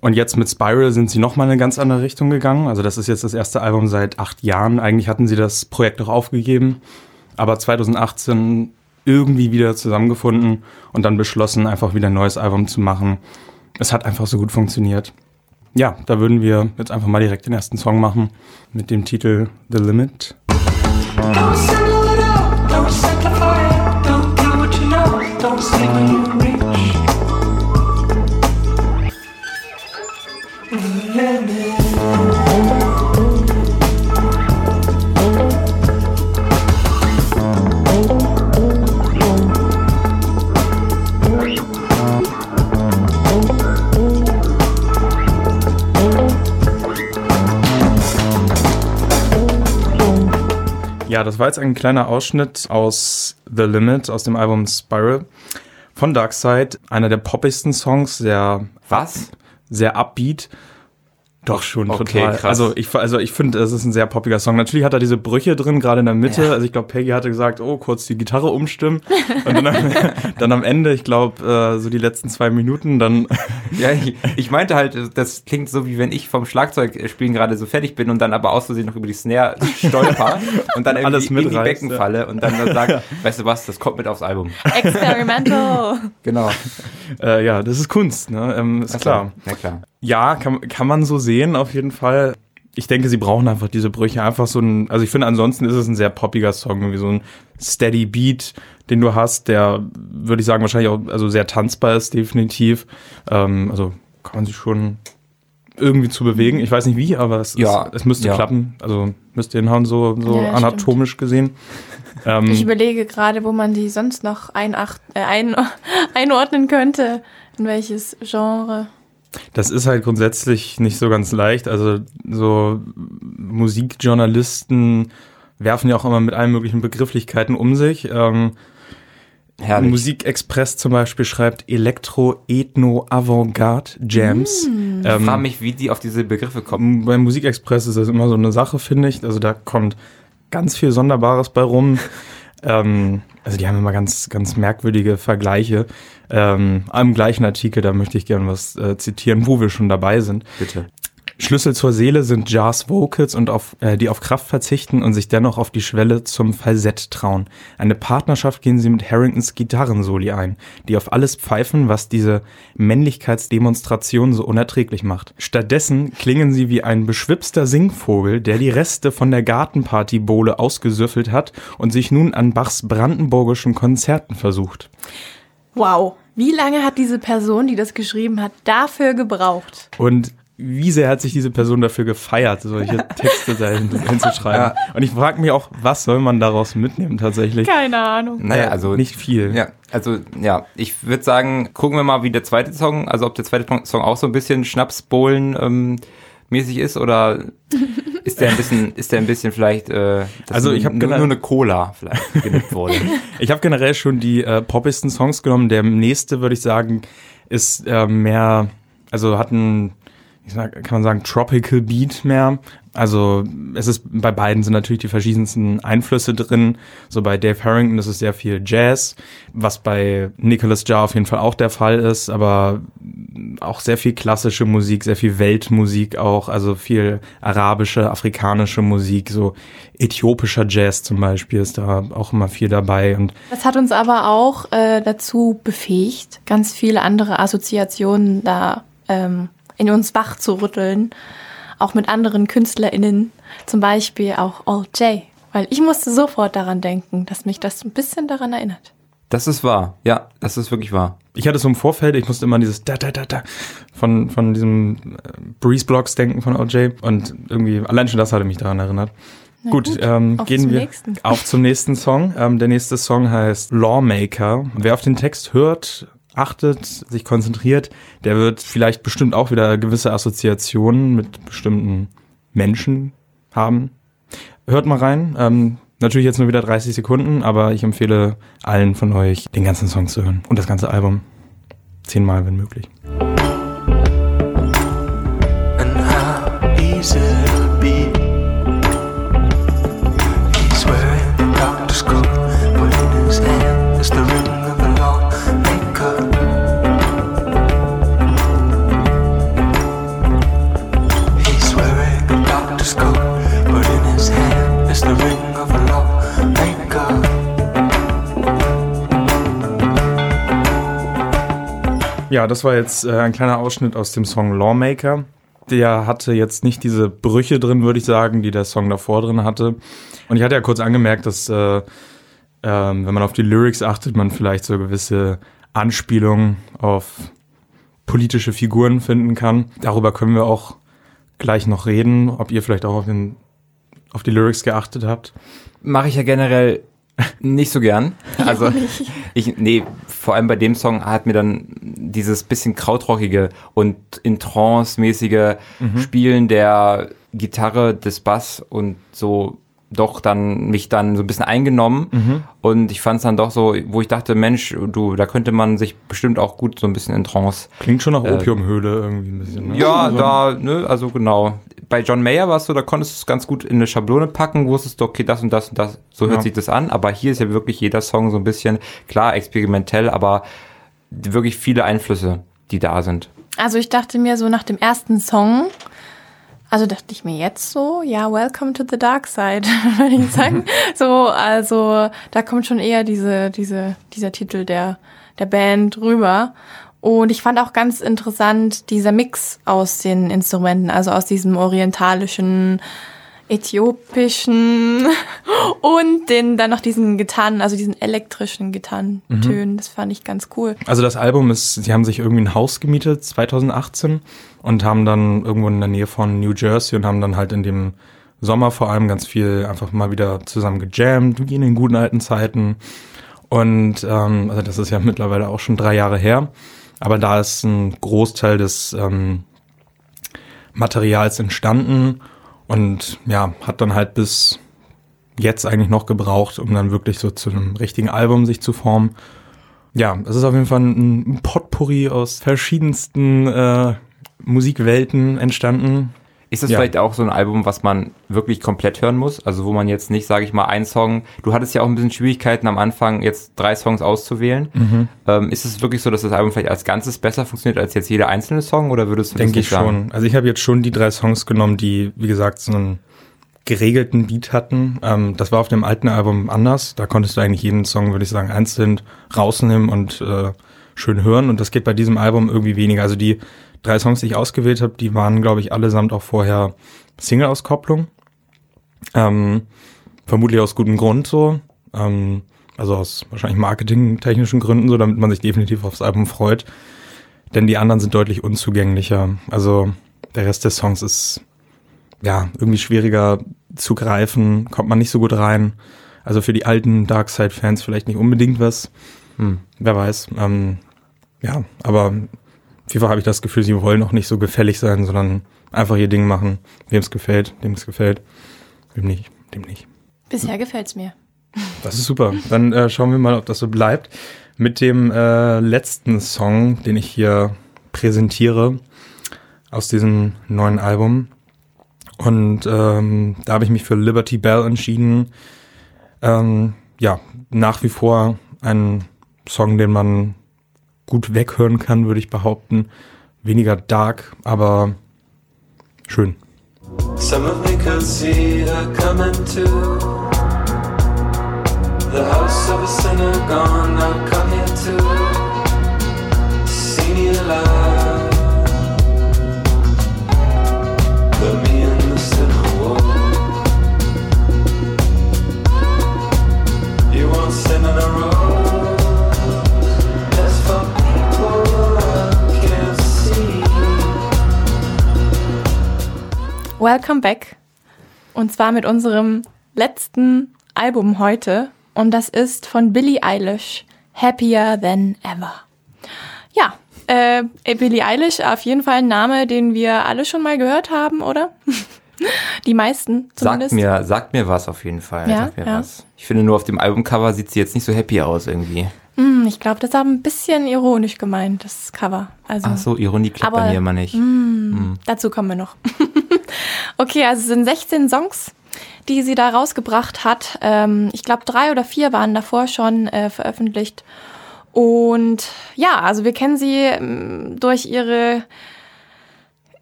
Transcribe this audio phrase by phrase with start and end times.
[0.00, 2.68] Und jetzt mit Spiral sind sie nochmal in eine ganz andere Richtung gegangen.
[2.68, 4.78] Also das ist jetzt das erste Album seit acht Jahren.
[4.78, 6.82] Eigentlich hatten sie das Projekt auch aufgegeben,
[7.36, 8.74] aber 2018
[9.08, 10.62] irgendwie wieder zusammengefunden
[10.92, 13.18] und dann beschlossen, einfach wieder ein neues Album zu machen.
[13.80, 15.12] Es hat einfach so gut funktioniert
[15.78, 18.30] ja, da würden wir jetzt einfach mal direkt den ersten Song machen
[18.72, 20.34] mit dem Titel The Limit.
[25.40, 26.57] Don't
[51.18, 55.24] Ja, das war jetzt ein kleiner Ausschnitt aus The Limit, aus dem Album Spiral
[55.92, 56.78] von Darkseid.
[56.90, 58.68] Einer der poppigsten Songs, sehr.
[58.88, 59.32] Was?
[59.68, 60.48] Sehr upbeat.
[61.44, 62.32] Doch schon okay, total.
[62.32, 62.44] Krass.
[62.44, 64.56] Also ich also ich finde, es ist ein sehr poppiger Song.
[64.56, 66.44] Natürlich hat er diese Brüche drin, gerade in der Mitte.
[66.44, 66.52] Ja.
[66.52, 69.00] Also ich glaube, Peggy hatte gesagt, oh, kurz die Gitarre umstimmen.
[69.44, 69.92] Und dann, am,
[70.38, 73.26] dann am Ende, ich glaube, äh, so die letzten zwei Minuten, dann.
[73.78, 77.66] ja, ich, ich, meinte halt, das klingt so, wie wenn ich vom Schlagzeugspielen gerade so
[77.66, 80.40] fertig bin und dann aber aus Versehen noch über die Snare stolper
[80.76, 81.96] und dann irgendwie Alles in die Becken ja.
[81.96, 83.02] falle und dann sage, ja.
[83.22, 84.50] weißt du was, das kommt mit aufs Album.
[84.64, 85.98] Experimental.
[86.22, 86.50] genau.
[87.22, 88.54] Äh, ja, das ist Kunst, ne?
[88.58, 89.32] Ähm, ist Ach klar.
[89.46, 89.82] Ja, klar.
[90.00, 92.34] Ja, kann, kann man so sehen, auf jeden Fall.
[92.74, 94.22] Ich denke, sie brauchen einfach diese Brüche.
[94.22, 97.08] Einfach so ein, also ich finde, ansonsten ist es ein sehr poppiger Song, wie so
[97.08, 97.22] ein
[97.60, 98.54] steady Beat,
[98.88, 102.86] den du hast, der, würde ich sagen, wahrscheinlich auch also sehr tanzbar ist, definitiv.
[103.30, 104.98] Ähm, also kann man sich schon
[105.76, 106.60] irgendwie zu bewegen.
[106.60, 108.34] Ich weiß nicht wie, aber es, ja, ist, es müsste ja.
[108.34, 108.76] klappen.
[108.80, 111.20] Also müsste hinhauen, so, so ja, anatomisch stimmt.
[111.20, 111.50] gesehen.
[112.26, 115.56] Ähm, ich überlege gerade, wo man die sonst noch einacht, äh, ein,
[116.14, 117.22] einordnen könnte.
[117.58, 118.86] In welches Genre.
[119.52, 121.68] Das ist halt grundsätzlich nicht so ganz leicht.
[121.68, 125.10] Also so Musikjournalisten
[125.58, 128.08] werfen ja auch immer mit allen möglichen Begrifflichkeiten um sich.
[128.10, 128.52] Ähm,
[129.60, 129.90] Herrlich.
[129.90, 134.68] Musikexpress zum Beispiel schreibt Elektro, Ethno, Avantgarde, Jams.
[134.68, 135.04] Mm.
[135.04, 137.04] Ähm, ich frage mich, wie die auf diese Begriffe kommen.
[137.04, 139.24] Beim Musikexpress ist das immer so eine Sache, finde ich.
[139.24, 139.96] Also da kommt
[140.52, 141.98] ganz viel Sonderbares bei rum.
[142.62, 145.86] ähm, also die haben immer ganz, ganz merkwürdige Vergleiche.
[146.28, 150.20] Ähm, am gleichen Artikel, da möchte ich gerne was äh, zitieren, wo wir schon dabei
[150.20, 150.44] sind.
[150.58, 150.84] Bitte.
[151.40, 155.28] Schlüssel zur Seele sind Jars Vocals und auf, äh, die auf Kraft verzichten und sich
[155.28, 157.48] dennoch auf die Schwelle zum Falsett trauen.
[157.78, 160.56] Eine Partnerschaft gehen sie mit Harringtons Gitarrensoli ein,
[160.88, 162.42] die auf alles pfeifen, was diese
[162.74, 165.32] Männlichkeitsdemonstration so unerträglich macht.
[165.38, 171.52] Stattdessen klingen sie wie ein beschwipster Singvogel, der die Reste von der Gartenpartybohle ausgesüffelt hat
[171.78, 174.90] und sich nun an Bachs brandenburgischen Konzerten versucht.
[175.74, 176.14] Wow.
[176.34, 179.90] Wie lange hat diese Person, die das geschrieben hat, dafür gebraucht?
[179.98, 184.60] Und wie sehr hat sich diese Person dafür gefeiert, solche Texte da hinzuschreiben.
[184.60, 184.74] Ja.
[184.92, 187.68] Und ich frage mich auch, was soll man daraus mitnehmen tatsächlich?
[187.68, 188.40] Keine Ahnung.
[188.44, 189.54] Naja, also nicht viel.
[189.54, 193.36] Ja, also ja, ich würde sagen, gucken wir mal, wie der zweite Song, also ob
[193.36, 195.96] der zweite Song auch so ein bisschen Schnapsbohlen ähm,
[196.50, 197.44] mäßig ist oder
[198.24, 201.22] ist der ein bisschen, ist der ein bisschen vielleicht, äh, also ich habe nur, nur
[201.22, 202.94] eine Cola vielleicht genippt wurde.
[203.38, 205.68] ich habe generell schon die äh, poppisten Songs genommen.
[205.68, 207.02] Der nächste würde ich sagen
[207.48, 208.68] ist äh, mehr,
[209.10, 209.92] also hat ein
[210.48, 212.58] ich sag, kann man sagen, Tropical Beat mehr.
[212.94, 216.78] Also es ist bei beiden sind natürlich die verschiedensten Einflüsse drin.
[217.10, 219.14] So bei Dave Harrington ist es sehr viel Jazz,
[219.52, 222.80] was bei Nicholas Jar auf jeden Fall auch der Fall ist, aber
[223.60, 229.54] auch sehr viel klassische Musik, sehr viel Weltmusik auch, also viel arabische, afrikanische Musik, so
[229.98, 233.16] äthiopischer Jazz zum Beispiel ist da auch immer viel dabei.
[233.16, 239.50] Und das hat uns aber auch äh, dazu befähigt, ganz viele andere Assoziationen da ähm,
[239.78, 241.10] in uns wach zu rütteln,
[241.78, 243.32] auch mit anderen KünstlerInnen,
[243.66, 245.22] zum Beispiel auch All J.
[245.52, 248.92] Weil ich musste sofort daran denken, dass mich das ein bisschen daran erinnert.
[249.30, 249.98] Das ist wahr.
[250.04, 251.18] Ja, das ist wirklich wahr.
[251.34, 253.42] Ich hatte so im Vorfeld, ich musste immer an dieses da da da da
[253.92, 258.44] von von diesem äh, Breeze Blocks denken von OJ und irgendwie allein schon das hatte
[258.44, 259.10] mich daran erinnert.
[259.62, 259.98] Na gut, gut.
[260.00, 261.14] Ähm, gehen wir nächsten.
[261.22, 262.34] auf zum nächsten Song.
[262.38, 264.64] Ähm, der nächste Song heißt Lawmaker.
[264.74, 267.90] Wer auf den Text hört, achtet, sich konzentriert,
[268.24, 272.08] der wird vielleicht bestimmt auch wieder gewisse Assoziationen mit bestimmten
[272.52, 273.12] Menschen
[273.52, 273.90] haben.
[274.66, 275.36] Hört mal rein.
[275.38, 279.88] Ähm, Natürlich jetzt nur wieder 30 Sekunden, aber ich empfehle allen von euch, den ganzen
[279.88, 281.22] Song zu hören und das ganze Album.
[282.04, 282.88] Zehnmal, wenn möglich.
[285.78, 287.47] And how easy
[312.38, 315.24] Ja, das war jetzt äh, ein kleiner Ausschnitt aus dem Song Lawmaker.
[315.70, 319.42] Der hatte jetzt nicht diese Brüche drin, würde ich sagen, die der Song davor drin
[319.42, 319.74] hatte.
[320.28, 321.82] Und ich hatte ja kurz angemerkt, dass äh, äh,
[322.62, 325.40] wenn man auf die Lyrics achtet, man vielleicht so gewisse
[325.72, 327.32] Anspielungen auf
[328.06, 329.72] politische Figuren finden kann.
[329.80, 330.76] Darüber können wir auch
[331.38, 333.34] gleich noch reden, ob ihr vielleicht auch auf, den,
[334.12, 335.32] auf die Lyrics geachtet habt.
[335.82, 336.84] Mache ich ja generell
[337.40, 338.14] nicht so gern.
[338.44, 338.72] Also
[339.34, 344.38] ich, nee, vor allem bei dem Song hat mir dann dieses bisschen krautrockige und in
[344.38, 345.98] Trance-mäßige mhm.
[345.98, 349.58] Spielen der Gitarre, des Bass und so
[349.90, 352.42] doch dann mich dann so ein bisschen eingenommen mhm.
[352.60, 355.78] und ich fand es dann doch so, wo ich dachte, Mensch, du, da könnte man
[355.78, 357.68] sich bestimmt auch gut so ein bisschen in Trance.
[357.78, 359.68] Klingt schon nach äh, Opiumhöhle irgendwie ein bisschen.
[359.68, 359.78] Ne?
[359.78, 361.54] Ja, da, ne, also genau
[361.88, 364.26] bei John Mayer war es so, da konntest du es ganz gut in eine Schablone
[364.26, 366.42] packen, wusstest du, okay, das und das und das, so hört ja.
[366.42, 366.90] sich das an.
[366.90, 370.42] Aber hier ist ja wirklich jeder Song so ein bisschen, klar, experimentell, aber
[371.10, 373.30] wirklich viele Einflüsse, die da sind.
[373.56, 375.68] Also ich dachte mir so nach dem ersten Song,
[376.70, 379.62] also dachte ich mir jetzt so, ja, welcome to the dark side,
[379.96, 380.64] würde ich sagen.
[380.94, 384.98] so, also da kommt schon eher diese, diese, dieser Titel der,
[385.38, 386.54] der Band rüber.
[387.00, 392.80] Und ich fand auch ganz interessant dieser Mix aus den Instrumenten, also aus diesem orientalischen,
[393.48, 395.06] äthiopischen
[395.80, 399.72] und den dann noch diesen Gitarren, also diesen elektrischen Gitarrentönen.
[399.72, 399.76] Mhm.
[399.76, 400.76] Das fand ich ganz cool.
[400.86, 404.20] Also das Album ist, sie haben sich irgendwie ein Haus gemietet 2018
[404.62, 407.62] und haben dann irgendwo in der Nähe von New Jersey und haben dann halt in
[407.62, 407.94] dem
[408.40, 412.20] Sommer vor allem ganz viel einfach mal wieder zusammen gejammt, wie in den guten alten
[412.20, 412.76] Zeiten.
[413.48, 416.48] Und ähm, also das ist ja mittlerweile auch schon drei Jahre her.
[417.00, 419.44] Aber da ist ein Großteil des ähm,
[420.74, 422.20] Materials entstanden
[422.66, 424.58] und ja, hat dann halt bis
[425.38, 429.14] jetzt eigentlich noch gebraucht, um dann wirklich so zu einem richtigen Album sich zu formen.
[429.94, 433.94] Ja, es ist auf jeden Fall ein Potpourri aus verschiedensten äh,
[434.44, 436.14] Musikwelten entstanden.
[436.50, 436.78] Ist das ja.
[436.78, 439.44] vielleicht auch so ein Album, was man wirklich komplett hören muss?
[439.44, 441.94] Also wo man jetzt nicht, sage ich mal, ein Song, du hattest ja auch ein
[441.94, 444.68] bisschen Schwierigkeiten am Anfang, jetzt drei Songs auszuwählen.
[444.72, 445.08] Mhm.
[445.26, 448.08] Ähm, ist es wirklich so, dass das Album vielleicht als Ganzes besser funktioniert als jetzt
[448.08, 449.86] jeder einzelne Song oder würdest du Denke das nicht sagen?
[449.86, 450.12] Denke ich schon.
[450.14, 452.98] Also ich habe jetzt schon die drei Songs genommen, die, wie gesagt, so einen
[453.66, 454.98] geregelten Beat hatten.
[455.02, 456.94] Ähm, das war auf dem alten Album anders.
[456.94, 459.02] Da konntest du eigentlich jeden Song, würde ich sagen, einzeln
[459.36, 460.52] rausnehmen und äh,
[460.94, 461.50] schön hören.
[461.50, 463.02] Und das geht bei diesem Album irgendwie weniger.
[463.02, 463.38] Also die
[463.82, 466.74] drei Songs, die ich ausgewählt habe, die waren, glaube ich, allesamt auch vorher
[467.18, 468.08] Single-Auskopplung.
[469.14, 469.62] Ähm,
[470.26, 471.60] vermutlich aus gutem Grund so.
[471.94, 472.42] Ähm,
[472.76, 476.64] also aus wahrscheinlich marketingtechnischen Gründen so, damit man sich definitiv aufs Album freut.
[477.54, 479.36] Denn die anderen sind deutlich unzugänglicher.
[479.50, 479.92] Also
[480.34, 481.40] der Rest des Songs ist
[482.22, 483.38] ja irgendwie schwieriger
[483.74, 485.72] zu greifen, kommt man nicht so gut rein.
[486.24, 488.90] Also für die alten Darkside-Fans vielleicht nicht unbedingt was.
[489.38, 490.28] Hm, wer weiß.
[490.36, 490.78] Ähm,
[491.40, 492.12] ja, aber
[492.88, 496.08] FIFA habe ich das Gefühl, sie wollen auch nicht so gefällig sein, sondern einfach ihr
[496.08, 496.58] Ding machen.
[496.88, 498.22] Wem es gefällt, dem es gefällt.
[498.94, 499.86] Wem nicht, dem nicht.
[500.28, 501.12] Bisher gefällt's mir.
[501.82, 502.34] Das ist super.
[502.50, 504.10] Dann äh, schauen wir mal, ob das so bleibt.
[504.56, 507.54] Mit dem äh, letzten Song, den ich hier
[507.92, 508.78] präsentiere
[509.70, 511.28] aus diesem neuen Album.
[512.16, 515.28] Und ähm, da habe ich mich für Liberty Bell entschieden.
[516.20, 517.20] Ähm, ja,
[517.50, 519.04] nach wie vor ein
[519.48, 520.34] Song, den man
[521.08, 522.88] gut weghören kann, würde ich behaupten.
[523.42, 524.94] weniger dark, aber
[526.06, 526.36] schön.
[527.16, 529.64] Some of me could see her coming to
[532.10, 534.67] The house of a sinner gone, I'll come here
[556.80, 557.56] Welcome back.
[558.34, 559.42] Und zwar mit unserem
[559.74, 561.70] letzten Album heute.
[561.92, 565.54] Und das ist von Billie Eilish, Happier Than Ever.
[566.52, 566.74] Ja,
[567.08, 567.42] äh,
[567.74, 571.50] Billie Eilish, auf jeden Fall ein Name, den wir alle schon mal gehört haben, oder?
[572.66, 573.70] Die meisten zumindest.
[573.70, 575.28] Sagt mir, sagt mir was auf jeden Fall.
[575.28, 575.66] Ja, ja.
[575.80, 576.06] Was.
[576.16, 578.86] Ich finde nur auf dem Albumcover sieht sie jetzt nicht so happy aus irgendwie.
[579.16, 582.28] Mm, ich glaube, das ist aber ein bisschen ironisch gemeint, das Cover.
[582.46, 584.14] Also, Ach so, Ironie klappt aber, bei mir immer nicht.
[584.14, 584.98] Mm, mm.
[585.06, 585.74] Dazu kommen wir noch.
[586.98, 588.52] okay, also es sind 16 Songs
[589.08, 590.58] die sie da rausgebracht hat.
[590.60, 594.04] Ähm, ich glaube, drei oder vier waren davor schon äh, veröffentlicht.
[594.72, 598.44] Und ja, also wir kennen sie ähm, durch ihre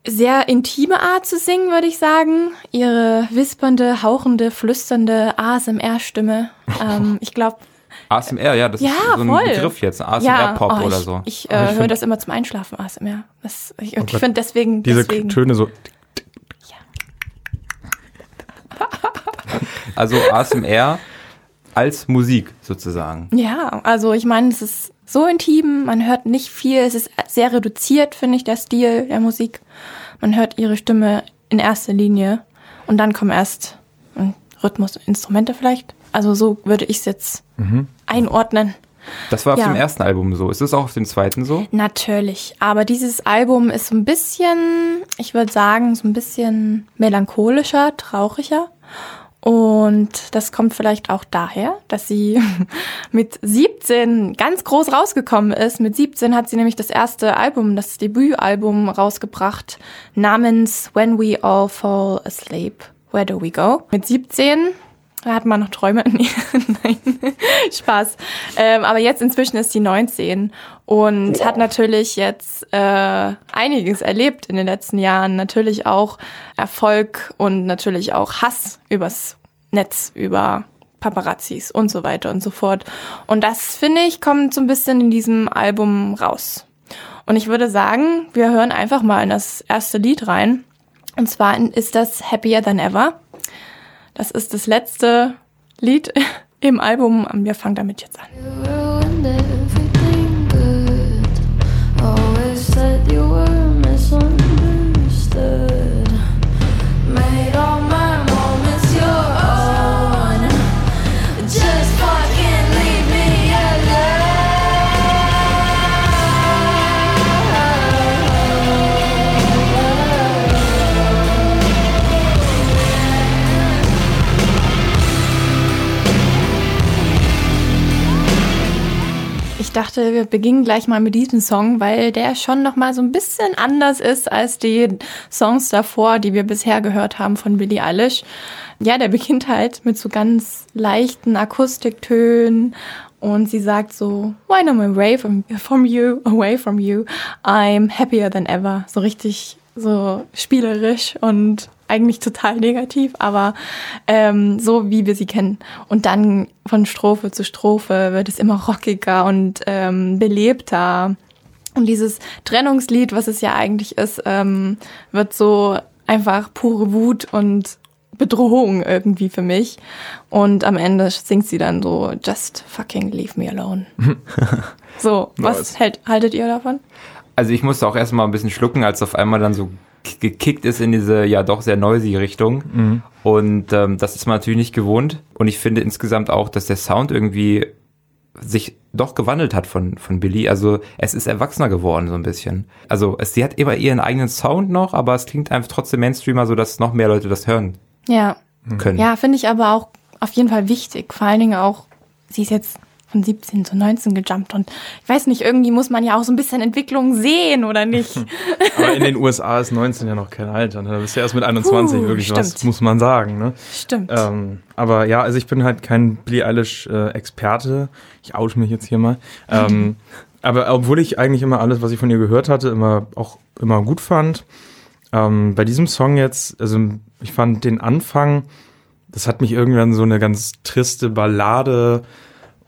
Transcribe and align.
sehr 0.06 0.48
intime 0.48 1.00
Art 1.00 1.26
zu 1.26 1.36
singen, 1.36 1.70
würde 1.70 1.88
ich 1.88 1.98
sagen. 1.98 2.52
Ihre 2.70 3.26
wispernde, 3.30 4.02
hauchende, 4.02 4.50
flüsternde 4.50 5.38
ASMR-Stimme. 5.38 6.50
Ähm, 6.78 7.18
ich 7.20 7.32
glaube, 7.32 7.56
ASMR, 8.08 8.54
ja, 8.54 8.68
das 8.68 8.80
ja, 8.80 8.90
ist 8.90 9.14
so 9.14 9.20
ein 9.22 9.28
voll. 9.28 9.44
Begriff 9.44 9.80
jetzt, 9.80 10.02
ASMR-Pop 10.02 10.72
ja, 10.72 10.80
oh, 10.82 10.86
oder 10.86 10.98
ich, 10.98 11.04
so. 11.04 11.22
Ich, 11.24 11.50
äh, 11.50 11.74
höre 11.74 11.86
das 11.86 12.02
immer 12.02 12.18
zum 12.18 12.32
Einschlafen, 12.32 12.78
ASMR. 12.78 13.22
Das, 13.42 13.72
ich, 13.80 13.96
und 13.96 14.02
oh 14.02 14.06
ich 14.12 14.18
finde 14.18 14.34
deswegen. 14.34 14.82
Diese 14.82 15.04
deswegen, 15.04 15.28
Töne 15.28 15.54
so. 15.54 15.68
Also 19.94 20.16
ASMR 20.30 20.98
als 21.74 22.06
Musik 22.06 22.52
sozusagen. 22.60 23.30
Ja, 23.32 23.80
also 23.82 24.12
ich 24.12 24.26
meine, 24.26 24.48
es 24.48 24.60
ist 24.60 24.92
so 25.06 25.26
intim, 25.26 25.86
man 25.86 26.06
hört 26.06 26.26
nicht 26.26 26.50
viel, 26.50 26.80
es 26.80 26.94
ist 26.94 27.10
sehr 27.28 27.52
reduziert, 27.52 28.14
finde 28.14 28.36
ich, 28.36 28.44
der 28.44 28.56
Stil 28.56 29.06
der 29.08 29.20
Musik. 29.20 29.60
Man 30.20 30.36
hört 30.36 30.58
ihre 30.58 30.76
Stimme 30.76 31.22
in 31.48 31.58
erster 31.58 31.94
Linie 31.94 32.42
und 32.86 32.98
dann 32.98 33.14
kommen 33.14 33.30
erst 33.30 33.78
Rhythmus, 34.62 34.96
Instrumente 35.06 35.54
vielleicht. 35.54 35.94
Also 36.12 36.34
so 36.34 36.58
würde 36.64 36.84
ich 36.86 36.98
es 36.98 37.04
jetzt 37.04 37.44
mhm. 37.56 37.88
einordnen. 38.06 38.74
Das 39.30 39.46
war 39.46 39.54
auf 39.54 39.60
ja. 39.60 39.66
dem 39.66 39.76
ersten 39.76 40.02
Album 40.02 40.34
so. 40.34 40.50
Ist 40.50 40.60
das 40.60 40.74
auch 40.74 40.84
auf 40.84 40.94
dem 40.94 41.04
zweiten 41.04 41.44
so? 41.44 41.66
Natürlich. 41.70 42.54
Aber 42.60 42.84
dieses 42.84 43.24
Album 43.26 43.70
ist 43.70 43.88
so 43.88 43.96
ein 43.96 44.04
bisschen, 44.04 45.02
ich 45.18 45.34
würde 45.34 45.52
sagen, 45.52 45.94
so 45.94 46.06
ein 46.06 46.12
bisschen 46.12 46.88
melancholischer, 46.96 47.96
trauriger. 47.96 48.70
Und 49.40 50.34
das 50.34 50.50
kommt 50.50 50.74
vielleicht 50.74 51.08
auch 51.08 51.22
daher, 51.22 51.78
dass 51.86 52.08
sie 52.08 52.42
mit 53.12 53.38
17 53.42 54.32
ganz 54.32 54.64
groß 54.64 54.92
rausgekommen 54.92 55.52
ist. 55.52 55.78
Mit 55.78 55.94
17 55.94 56.34
hat 56.34 56.50
sie 56.50 56.56
nämlich 56.56 56.74
das 56.74 56.90
erste 56.90 57.36
Album, 57.36 57.76
das 57.76 57.96
Debütalbum 57.98 58.88
rausgebracht, 58.88 59.78
namens 60.16 60.90
When 60.94 61.18
We 61.18 61.42
All 61.44 61.68
Fall 61.68 62.20
Asleep. 62.24 62.84
Where 63.12 63.24
Do 63.24 63.40
We 63.40 63.52
Go? 63.52 63.84
Mit 63.92 64.04
17 64.04 64.70
hat 65.34 65.44
man 65.44 65.60
noch 65.60 65.68
Träume. 65.68 66.04
Nein, 66.82 66.98
Spaß. 67.70 68.16
Ähm, 68.56 68.84
aber 68.84 68.98
jetzt 68.98 69.22
inzwischen 69.22 69.56
ist 69.56 69.72
sie 69.72 69.80
19 69.80 70.52
und 70.84 71.44
hat 71.44 71.56
natürlich 71.56 72.16
jetzt 72.16 72.66
äh, 72.72 73.34
einiges 73.52 74.02
erlebt 74.02 74.46
in 74.46 74.56
den 74.56 74.66
letzten 74.66 74.98
Jahren. 74.98 75.36
Natürlich 75.36 75.86
auch 75.86 76.18
Erfolg 76.56 77.34
und 77.36 77.66
natürlich 77.66 78.12
auch 78.12 78.42
Hass 78.42 78.80
übers 78.88 79.36
Netz, 79.70 80.12
über 80.14 80.64
Paparazzis 81.00 81.70
und 81.70 81.90
so 81.90 82.04
weiter 82.04 82.30
und 82.30 82.42
so 82.42 82.50
fort. 82.50 82.84
Und 83.26 83.42
das, 83.44 83.76
finde 83.76 84.02
ich, 84.02 84.20
kommt 84.20 84.54
so 84.54 84.60
ein 84.60 84.66
bisschen 84.66 85.00
in 85.00 85.10
diesem 85.10 85.48
Album 85.48 86.14
raus. 86.14 86.66
Und 87.26 87.36
ich 87.36 87.48
würde 87.48 87.68
sagen, 87.68 88.28
wir 88.32 88.50
hören 88.50 88.72
einfach 88.72 89.02
mal 89.02 89.22
in 89.22 89.30
das 89.30 89.60
erste 89.62 89.98
Lied 89.98 90.26
rein. 90.26 90.64
Und 91.16 91.28
zwar 91.28 91.58
ist 91.58 91.94
das 91.94 92.30
Happier 92.30 92.62
Than 92.62 92.78
Ever. 92.78 93.20
Das 94.16 94.30
ist 94.30 94.54
das 94.54 94.66
letzte 94.66 95.34
Lied 95.80 96.12
im 96.60 96.80
Album. 96.80 97.26
Wir 97.34 97.54
fangen 97.54 97.74
damit 97.74 98.00
jetzt 98.00 98.18
an. 98.18 98.75
Dachte, 129.76 130.14
wir 130.14 130.24
beginnen 130.24 130.64
gleich 130.64 130.88
mal 130.88 131.00
mit 131.00 131.14
diesem 131.14 131.40
Song, 131.40 131.80
weil 131.80 132.10
der 132.10 132.34
schon 132.34 132.62
noch 132.62 132.76
mal 132.76 132.94
so 132.94 133.02
ein 133.02 133.12
bisschen 133.12 133.56
anders 133.56 134.00
ist 134.00 134.30
als 134.30 134.58
die 134.58 134.88
Songs 135.30 135.68
davor, 135.68 136.18
die 136.18 136.32
wir 136.32 136.44
bisher 136.44 136.80
gehört 136.80 137.18
haben 137.18 137.36
von 137.36 137.58
Billie 137.58 137.82
Eilish. 137.82 138.24
Ja, 138.80 138.96
der 138.96 139.08
beginnt 139.08 139.48
halt 139.48 139.84
mit 139.84 139.98
so 139.98 140.08
ganz 140.08 140.66
leichten 140.72 141.36
Akustiktönen 141.36 142.74
und 143.20 143.50
sie 143.50 143.60
sagt 143.60 143.92
so, 143.92 144.34
when 144.48 144.68
I'm 144.68 144.82
away 144.82 145.18
from, 145.18 145.44
from 145.58 145.84
you, 145.84 146.20
away 146.24 146.56
from 146.56 146.78
you, 146.78 147.04
I'm 147.44 147.90
happier 147.90 148.30
than 148.30 148.46
ever. 148.46 148.84
So 148.88 149.00
richtig 149.00 149.58
so 149.76 150.26
spielerisch 150.32 151.14
und 151.20 151.68
eigentlich 151.88 152.18
total 152.18 152.56
negativ, 152.56 153.12
aber 153.18 153.54
ähm, 154.06 154.58
so 154.58 154.90
wie 154.90 155.06
wir 155.06 155.14
sie 155.14 155.26
kennen. 155.26 155.58
Und 155.88 156.06
dann 156.06 156.48
von 156.66 156.86
Strophe 156.86 157.30
zu 157.30 157.44
Strophe 157.44 158.12
wird 158.12 158.28
es 158.28 158.38
immer 158.38 158.64
rockiger 158.64 159.24
und 159.24 159.60
ähm, 159.66 160.18
belebter. 160.18 161.16
Und 161.74 161.86
dieses 161.86 162.18
Trennungslied, 162.44 163.12
was 163.12 163.28
es 163.28 163.40
ja 163.40 163.54
eigentlich 163.54 163.98
ist, 163.98 164.22
ähm, 164.24 164.78
wird 165.12 165.32
so 165.32 165.78
einfach 166.06 166.52
pure 166.52 166.92
Wut 166.92 167.32
und 167.32 167.78
Bedrohung 168.16 168.82
irgendwie 168.82 169.28
für 169.28 169.42
mich. 169.42 169.76
Und 170.30 170.64
am 170.64 170.76
Ende 170.76 171.10
singt 171.10 171.46
sie 171.46 171.58
dann 171.58 171.82
so, 171.82 172.12
just 172.24 172.64
fucking 172.66 173.10
leave 173.10 173.38
me 173.38 173.50
alone. 173.50 173.86
so, 174.98 175.32
was 175.36 175.78
hält, 175.78 176.00
haltet 176.06 176.34
ihr 176.34 176.46
davon? 176.46 176.80
Also 177.36 177.52
ich 177.52 177.62
musste 177.62 177.86
auch 177.86 177.96
erstmal 177.96 178.26
ein 178.26 178.30
bisschen 178.30 178.50
schlucken, 178.50 178.82
als 178.82 179.02
auf 179.02 179.14
einmal 179.14 179.40
dann 179.40 179.54
so 179.54 179.70
gekickt 180.20 180.64
ist 180.64 180.80
in 180.80 180.92
diese 180.92 181.24
ja 181.24 181.42
doch 181.42 181.62
sehr 181.62 181.76
noisy 181.76 182.16
Richtung. 182.16 182.62
Mhm. 182.72 183.02
Und 183.22 183.72
ähm, 183.72 183.98
das 183.98 184.16
ist 184.16 184.26
man 184.26 184.36
natürlich 184.36 184.56
nicht 184.56 184.74
gewohnt. 184.74 185.22
Und 185.34 185.48
ich 185.48 185.58
finde 185.58 185.80
insgesamt 185.80 186.30
auch, 186.30 186.48
dass 186.48 186.66
der 186.66 186.76
Sound 186.76 187.10
irgendwie 187.10 187.66
sich 188.40 188.76
doch 188.92 189.14
gewandelt 189.14 189.54
hat 189.54 189.66
von, 189.66 189.98
von 189.98 190.20
Billy. 190.20 190.48
Also 190.48 190.80
es 190.98 191.14
ist 191.14 191.26
erwachsener 191.26 191.68
geworden 191.68 192.08
so 192.08 192.14
ein 192.14 192.22
bisschen. 192.22 192.66
Also 192.88 193.16
es, 193.18 193.34
sie 193.34 193.44
hat 193.44 193.54
immer 193.58 193.76
ihren 193.76 194.00
eigenen 194.00 194.28
Sound 194.28 194.70
noch, 194.70 194.94
aber 194.94 195.14
es 195.14 195.26
klingt 195.26 195.50
einfach 195.50 195.68
trotzdem 195.68 196.00
Mainstreamer, 196.00 196.46
so 196.46 196.54
dass 196.54 196.78
noch 196.78 196.92
mehr 196.92 197.08
Leute 197.08 197.28
das 197.28 197.46
hören 197.46 197.76
ja. 198.08 198.36
können. 198.78 198.98
Ja, 198.98 199.16
finde 199.16 199.36
ich 199.36 199.48
aber 199.48 199.72
auch 199.72 199.88
auf 200.20 200.32
jeden 200.32 200.48
Fall 200.48 200.68
wichtig. 200.68 201.12
Vor 201.12 201.26
allen 201.26 201.40
Dingen 201.40 201.54
auch, 201.54 201.84
sie 202.28 202.42
ist 202.42 202.50
jetzt 202.50 202.78
von 203.06 203.22
17 203.22 203.64
zu 203.64 203.76
19 203.76 204.14
gejumpt. 204.14 204.54
Und 204.54 204.70
ich 205.02 205.08
weiß 205.08 205.26
nicht, 205.26 205.42
irgendwie 205.42 205.70
muss 205.70 205.90
man 205.90 206.04
ja 206.04 206.18
auch 206.18 206.24
so 206.24 206.32
ein 206.32 206.36
bisschen 206.36 206.60
Entwicklung 206.60 207.14
sehen, 207.14 207.64
oder 207.64 207.86
nicht? 207.86 208.16
Aber 208.76 208.94
in 208.94 209.02
den 209.02 209.16
USA 209.16 209.60
ist 209.60 209.72
19 209.72 210.08
ja 210.08 210.14
noch 210.14 210.30
kein 210.30 210.48
Alter. 210.48 210.82
Ne? 210.82 210.90
Da 210.90 210.98
bist 210.98 211.16
du 211.16 211.20
erst 211.20 211.34
mit 211.34 211.44
21 211.44 212.00
Puh, 212.00 212.08
wirklich 212.08 212.26
stimmt. 212.26 212.40
was, 212.40 212.64
muss 212.64 212.80
man 212.80 212.98
sagen. 212.98 213.38
Ne? 213.38 213.52
Stimmt. 213.72 214.10
Ähm, 214.14 214.60
aber 214.74 215.06
ja, 215.06 215.22
also 215.22 215.38
ich 215.38 215.46
bin 215.46 215.62
halt 215.62 215.82
kein 215.82 216.16
Billie 216.16 216.44
Eilish-Experte. 216.44 217.88
Äh, 217.90 217.96
ich 218.22 218.34
oute 218.34 218.58
mich 218.58 218.70
jetzt 218.70 218.86
hier 218.86 218.98
mal. 218.98 219.18
Ähm, 219.48 219.96
Aber 220.46 220.72
obwohl 220.72 221.00
ich 221.00 221.18
eigentlich 221.18 221.42
immer 221.42 221.60
alles, 221.60 221.82
was 221.82 221.90
ich 221.90 221.98
von 221.98 222.08
ihr 222.08 222.18
gehört 222.18 222.48
hatte, 222.48 222.68
immer 222.68 223.08
auch 223.16 223.38
immer 223.60 223.82
gut 223.82 224.00
fand, 224.00 224.44
ähm, 225.12 225.56
bei 225.56 225.64
diesem 225.64 225.88
Song 225.88 226.16
jetzt, 226.16 226.60
also 226.60 226.78
ich 227.20 227.32
fand 227.32 227.64
den 227.64 227.80
Anfang, 227.80 228.44
das 229.08 229.26
hat 229.26 229.40
mich 229.40 229.50
irgendwann 229.50 229.92
so 229.92 230.04
eine 230.04 230.20
ganz 230.20 230.52
triste 230.62 231.10
Ballade 231.10 232.04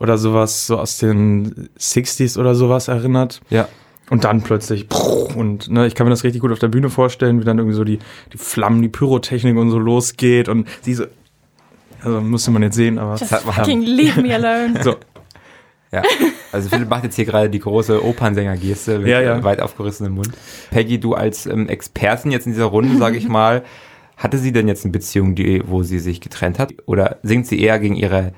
oder 0.00 0.18
sowas, 0.18 0.66
so 0.66 0.78
aus 0.78 0.98
den 0.98 1.68
60s 1.78 2.38
oder 2.38 2.54
sowas 2.54 2.88
erinnert. 2.88 3.40
Ja. 3.50 3.68
Und 4.10 4.24
dann 4.24 4.42
plötzlich, 4.42 4.86
und 5.34 5.70
ne, 5.70 5.86
ich 5.86 5.94
kann 5.94 6.06
mir 6.06 6.10
das 6.10 6.24
richtig 6.24 6.40
gut 6.40 6.50
auf 6.50 6.58
der 6.58 6.68
Bühne 6.68 6.88
vorstellen, 6.88 7.40
wie 7.40 7.44
dann 7.44 7.58
irgendwie 7.58 7.76
so 7.76 7.84
die, 7.84 7.98
die 8.32 8.38
Flammen, 8.38 8.80
die 8.80 8.88
Pyrotechnik 8.88 9.56
und 9.56 9.70
so 9.70 9.78
losgeht 9.78 10.48
und 10.48 10.66
sie 10.80 10.94
so, 10.94 11.04
also 12.02 12.20
müsste 12.20 12.50
man 12.50 12.62
jetzt 12.62 12.76
sehen, 12.76 12.98
aber. 12.98 13.16
Just 13.16 13.34
fucking 13.34 13.82
leave 13.82 14.20
me 14.22 14.34
alone. 14.34 14.82
so. 14.82 14.96
Ja, 15.90 16.02
also 16.52 16.68
Philipp 16.68 16.90
macht 16.90 17.04
jetzt 17.04 17.16
hier 17.16 17.24
gerade 17.24 17.48
die 17.48 17.60
große 17.60 18.04
Opernsänger-Geste 18.04 18.98
mit 18.98 19.08
ja, 19.08 19.22
ja. 19.22 19.42
weit 19.42 19.60
aufgerissenem 19.60 20.14
Mund. 20.14 20.30
Peggy, 20.70 21.00
du 21.00 21.14
als 21.14 21.46
ähm, 21.46 21.68
Expertin 21.68 22.30
jetzt 22.30 22.46
in 22.46 22.52
dieser 22.52 22.66
Runde, 22.66 22.98
sage 22.98 23.16
ich 23.16 23.26
mal, 23.26 23.64
hatte 24.18 24.36
sie 24.36 24.52
denn 24.52 24.68
jetzt 24.68 24.84
eine 24.84 24.92
Beziehung, 24.92 25.34
die, 25.34 25.62
wo 25.66 25.82
sie 25.82 25.98
sich 25.98 26.20
getrennt 26.20 26.58
hat? 26.58 26.74
Oder 26.84 27.18
singt 27.22 27.46
sie 27.46 27.58
eher 27.58 27.78
gegen 27.78 27.96
ihre, 27.96 28.32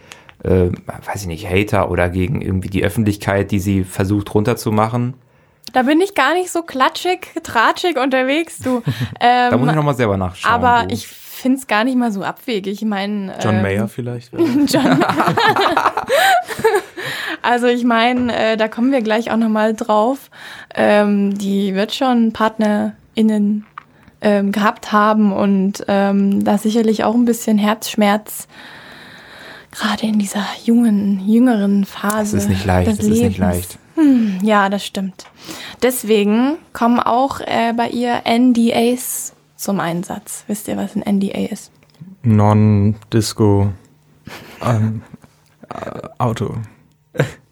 äh, 0.45 0.71
weiß 1.07 1.23
ich 1.23 1.27
nicht, 1.27 1.49
Hater 1.49 1.91
oder 1.91 2.09
gegen 2.09 2.41
irgendwie 2.43 2.69
die 2.69 2.85
Öffentlichkeit, 2.85 3.51
die 3.51 3.61
sie 3.61 3.85
versucht 3.85 4.35
runterzumachen? 4.35 5.15
Da 5.73 5.83
bin 5.83 6.01
ich 6.01 6.15
gar 6.15 6.35
nicht 6.35 6.51
so 6.51 6.63
klatschig, 6.63 7.29
tratschig 7.43 7.97
unterwegs, 7.97 8.59
du. 8.59 8.83
Ähm, 9.23 9.51
da 9.51 9.57
muss 9.59 9.69
ich 9.69 9.75
nochmal 9.75 9.95
selber 9.95 10.17
nachschauen. 10.17 10.53
Aber 10.53 10.87
du. 10.87 10.95
ich 10.95 11.07
finde 11.07 11.59
es 11.59 11.67
gar 11.67 11.85
nicht 11.85 11.97
mal 11.97 12.11
so 12.11 12.23
abwegig. 12.23 12.83
Ich 12.83 12.89
meine. 12.89 13.35
John 13.43 13.57
ähm, 13.57 13.63
Mayer 13.63 13.89
vielleicht. 13.95 14.33
John 14.33 15.05
also 17.43 17.67
ich 17.67 17.85
meine, 17.85 18.35
äh, 18.35 18.57
da 18.57 18.69
kommen 18.69 18.93
wir 18.93 19.03
gleich 19.03 19.31
auch 19.31 19.37
nochmal 19.37 19.75
drauf. 19.75 20.31
Ähm, 20.75 21.37
die 21.37 21.75
wird 21.75 21.95
schon 21.95 22.33
PartnerInnen 22.33 23.67
ähm, 24.23 24.53
gehabt 24.53 24.93
haben 24.93 25.33
und 25.33 25.85
ähm, 25.89 26.45
da 26.45 26.59
sicherlich 26.59 27.05
auch 27.05 27.15
ein 27.15 27.25
bisschen 27.25 27.59
Herzschmerz 27.59 28.49
gerade 29.81 30.07
in 30.07 30.19
dieser 30.19 30.45
jungen, 30.65 31.27
jüngeren 31.27 31.85
Phase. 31.85 32.37
Das 32.37 32.45
ist 32.45 32.49
nicht 32.49 32.65
leicht, 32.65 32.91
das 32.91 32.99
Lebens. 32.99 33.17
ist 33.17 33.25
nicht 33.25 33.39
leicht. 33.39 33.79
Hm, 33.95 34.39
ja, 34.43 34.69
das 34.69 34.85
stimmt. 34.85 35.27
Deswegen 35.83 36.59
kommen 36.73 37.01
auch 37.01 37.41
äh, 37.41 37.73
bei 37.77 37.89
ihr 37.89 38.23
NDAs 38.27 39.35
zum 39.57 39.81
Einsatz. 39.81 40.45
Wisst 40.47 40.69
ihr, 40.69 40.77
was 40.77 40.97
ein 40.97 41.19
NDA 41.19 41.47
ist? 41.51 41.73
Non-Disco 42.23 43.73
ähm, 44.63 45.03
äh, 45.69 46.09
Auto. 46.19 46.57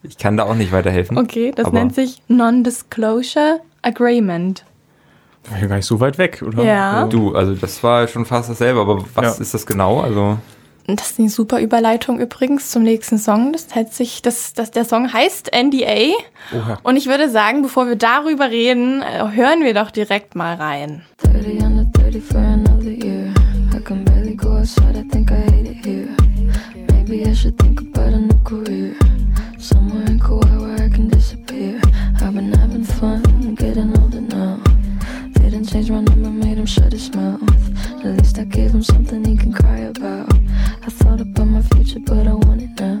Ich 0.03 0.17
kann 0.17 0.37
da 0.37 0.43
auch 0.43 0.55
nicht 0.55 0.71
weiterhelfen. 0.71 1.17
Okay, 1.17 1.51
das 1.53 1.71
nennt 1.71 1.93
sich 1.93 2.21
Non-Disclosure 2.27 3.59
Agreement. 3.81 4.63
War 5.49 5.59
ja 5.59 5.67
gar 5.67 5.75
nicht 5.77 5.85
so 5.85 5.99
weit 5.99 6.17
weg, 6.17 6.43
oder? 6.45 6.63
Ja. 6.63 7.05
Du, 7.07 7.35
also 7.35 7.55
das 7.55 7.81
war 7.83 8.07
schon 8.07 8.25
fast 8.25 8.49
dasselbe, 8.49 8.79
aber 8.79 9.03
was 9.15 9.37
ja. 9.37 9.41
ist 9.41 9.53
das 9.53 9.65
genau? 9.65 9.99
Also 10.01 10.37
das 10.95 11.11
ist 11.11 11.19
eine 11.19 11.29
super 11.29 11.59
Überleitung 11.59 12.19
übrigens 12.19 12.71
zum 12.71 12.83
nächsten 12.83 13.17
Song. 13.17 13.53
Das 13.53 13.73
heißt 13.73 13.93
sich, 13.93 14.21
das, 14.21 14.53
das, 14.53 14.71
der 14.71 14.85
Song 14.85 15.11
heißt 15.11 15.51
NDA. 15.53 16.15
Oha. 16.55 16.79
Und 16.83 16.95
ich 16.95 17.07
würde 17.07 17.29
sagen, 17.29 17.61
bevor 17.61 17.87
wir 17.87 17.95
darüber 17.95 18.49
reden, 18.49 19.01
äh, 19.01 19.31
hören 19.31 19.63
wir 19.63 19.73
doch 19.73 19.91
direkt 19.91 20.35
mal 20.35 20.55
rein. 20.55 21.03
30 21.23 21.61
under 21.63 21.85
30 21.93 22.23
for 22.23 22.39
another 22.39 22.91
year. 22.91 23.33
I 23.73 23.79
can 23.79 24.03
barely 24.03 24.35
go 24.35 24.57
outside, 24.57 24.95
I 24.97 25.03
think 25.09 25.31
I 25.31 25.41
hate 25.51 25.69
it 25.69 25.85
here. 25.85 26.09
Maybe 26.91 27.25
I 27.25 27.33
should 27.33 27.57
think 27.57 27.81
about 27.81 28.13
a 28.13 28.19
new 28.19 28.39
career. 28.43 28.95
Somewhere 29.57 30.05
in 30.05 30.19
Kauai 30.19 30.57
where 30.57 30.85
I 30.85 30.89
can 30.89 31.09
disappear. 31.09 31.79
I've 32.21 32.33
been 32.33 32.53
having 32.53 32.83
fun, 32.83 33.55
getting 33.55 33.97
older 33.99 34.21
now. 34.21 34.59
Didn't 35.33 35.65
change 35.67 35.89
my 35.89 36.01
number, 36.01 36.29
made 36.29 36.57
him 36.57 36.65
shut 36.65 36.91
his 36.91 37.13
mouth. 37.15 37.41
At 38.05 38.17
least 38.17 38.37
I 38.37 38.43
gave 38.45 38.71
him 38.71 38.83
something 38.83 39.25
he 39.25 39.35
can 39.35 39.51
cry 39.51 39.79
about. 39.79 40.28
Thought 41.09 41.21
about 41.21 41.45
my 41.45 41.61
future, 41.73 41.99
but 42.05 42.27
I 42.27 42.33
want 42.33 42.61
it 42.61 42.79
now. 42.79 42.99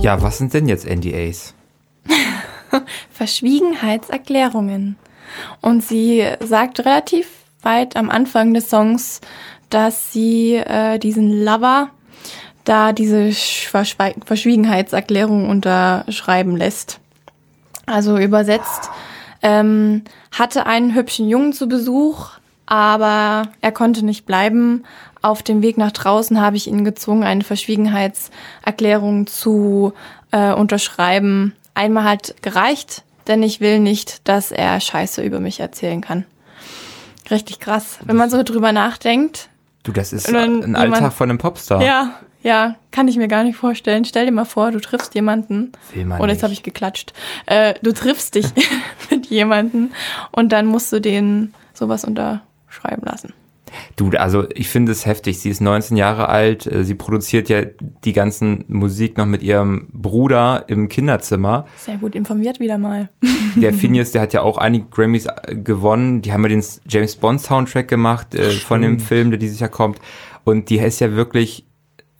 Ja, 0.00 0.22
was 0.22 0.38
sind 0.38 0.54
denn 0.54 0.68
jetzt 0.68 0.88
NDAs? 0.88 1.54
Verschwiegenheitserklärungen. 3.10 4.96
Und 5.60 5.82
sie 5.82 6.24
sagt 6.38 6.86
relativ 6.86 7.28
weit 7.62 7.96
am 7.96 8.08
Anfang 8.08 8.54
des 8.54 8.70
Songs, 8.70 9.20
dass 9.70 10.12
sie 10.12 10.54
äh, 10.54 11.00
diesen 11.00 11.44
Lover 11.44 11.90
da 12.62 12.92
diese 12.92 13.32
Verschwiegenheitserklärung 13.32 15.48
unterschreiben 15.48 16.56
lässt. 16.56 17.00
Also 17.86 18.18
übersetzt, 18.18 18.88
ähm, 19.42 20.02
hatte 20.30 20.66
einen 20.66 20.94
hübschen 20.94 21.28
Jungen 21.28 21.52
zu 21.52 21.68
Besuch, 21.68 22.30
aber 22.66 23.48
er 23.60 23.72
konnte 23.72 24.04
nicht 24.04 24.26
bleiben. 24.26 24.84
Auf 25.22 25.42
dem 25.42 25.62
Weg 25.62 25.78
nach 25.78 25.92
draußen 25.92 26.40
habe 26.40 26.56
ich 26.56 26.68
ihn 26.68 26.84
gezwungen, 26.84 27.24
eine 27.24 27.44
Verschwiegenheitserklärung 27.44 29.26
zu 29.26 29.92
äh, 30.30 30.52
unterschreiben. 30.52 31.54
Einmal 31.74 32.04
hat 32.04 32.34
gereicht, 32.42 33.02
denn 33.26 33.42
ich 33.42 33.60
will 33.60 33.80
nicht, 33.80 34.28
dass 34.28 34.52
er 34.52 34.80
Scheiße 34.80 35.22
über 35.22 35.40
mich 35.40 35.60
erzählen 35.60 36.00
kann. 36.00 36.24
Richtig 37.30 37.58
krass, 37.58 37.98
wenn 38.04 38.16
man 38.16 38.30
so 38.30 38.42
drüber 38.42 38.72
nachdenkt. 38.72 39.48
Du, 39.82 39.92
das 39.92 40.12
ist 40.12 40.28
ein 40.28 40.76
Alltag 40.76 41.12
von 41.12 41.30
einem 41.30 41.38
Popstar. 41.38 41.82
Ja, 41.82 42.18
ja, 42.42 42.76
kann 42.90 43.08
ich 43.08 43.16
mir 43.16 43.28
gar 43.28 43.44
nicht 43.44 43.56
vorstellen. 43.56 44.04
Stell 44.04 44.26
dir 44.26 44.32
mal 44.32 44.44
vor, 44.44 44.70
du 44.70 44.80
triffst 44.80 45.14
jemanden. 45.14 45.72
Will 45.92 46.04
man 46.04 46.20
und 46.20 46.28
jetzt 46.28 46.42
habe 46.42 46.52
ich 46.52 46.62
geklatscht. 46.62 47.12
Äh, 47.46 47.74
du 47.82 47.92
triffst 47.92 48.34
dich 48.34 48.46
mit 49.10 49.26
jemanden 49.26 49.92
und 50.30 50.52
dann 50.52 50.66
musst 50.66 50.92
du 50.92 51.00
den 51.00 51.54
sowas 51.74 52.04
unterschreiben 52.04 53.02
lassen. 53.04 53.32
Du, 53.96 54.10
also 54.10 54.46
ich 54.54 54.68
finde 54.68 54.92
es 54.92 55.06
heftig. 55.06 55.40
Sie 55.40 55.50
ist 55.50 55.60
19 55.60 55.96
Jahre 55.96 56.28
alt. 56.28 56.66
Äh, 56.66 56.84
sie 56.84 56.94
produziert 56.94 57.48
ja 57.48 57.62
die 58.04 58.12
ganzen 58.12 58.64
Musik 58.68 59.18
noch 59.18 59.26
mit 59.26 59.42
ihrem 59.42 59.88
Bruder 59.92 60.64
im 60.68 60.88
Kinderzimmer. 60.88 61.66
Sehr 61.76 61.96
gut 61.96 62.14
informiert 62.14 62.60
wieder 62.60 62.78
mal. 62.78 63.08
Der 63.56 63.72
Phineas, 63.74 64.12
der 64.12 64.22
hat 64.22 64.32
ja 64.32 64.42
auch 64.42 64.58
einige 64.58 64.86
Grammys 64.86 65.26
äh, 65.26 65.56
gewonnen. 65.56 66.22
Die 66.22 66.32
haben 66.32 66.42
ja 66.44 66.48
den 66.48 66.64
James 66.88 67.16
Bond 67.16 67.40
Soundtrack 67.40 67.88
gemacht 67.88 68.34
äh, 68.34 68.50
von 68.50 68.82
dem 68.82 69.00
Film, 69.00 69.30
der 69.30 69.38
dieses 69.38 69.60
Jahr 69.60 69.70
kommt. 69.70 69.98
Und 70.44 70.70
die 70.70 70.78
ist 70.78 71.00
ja 71.00 71.12
wirklich 71.12 71.66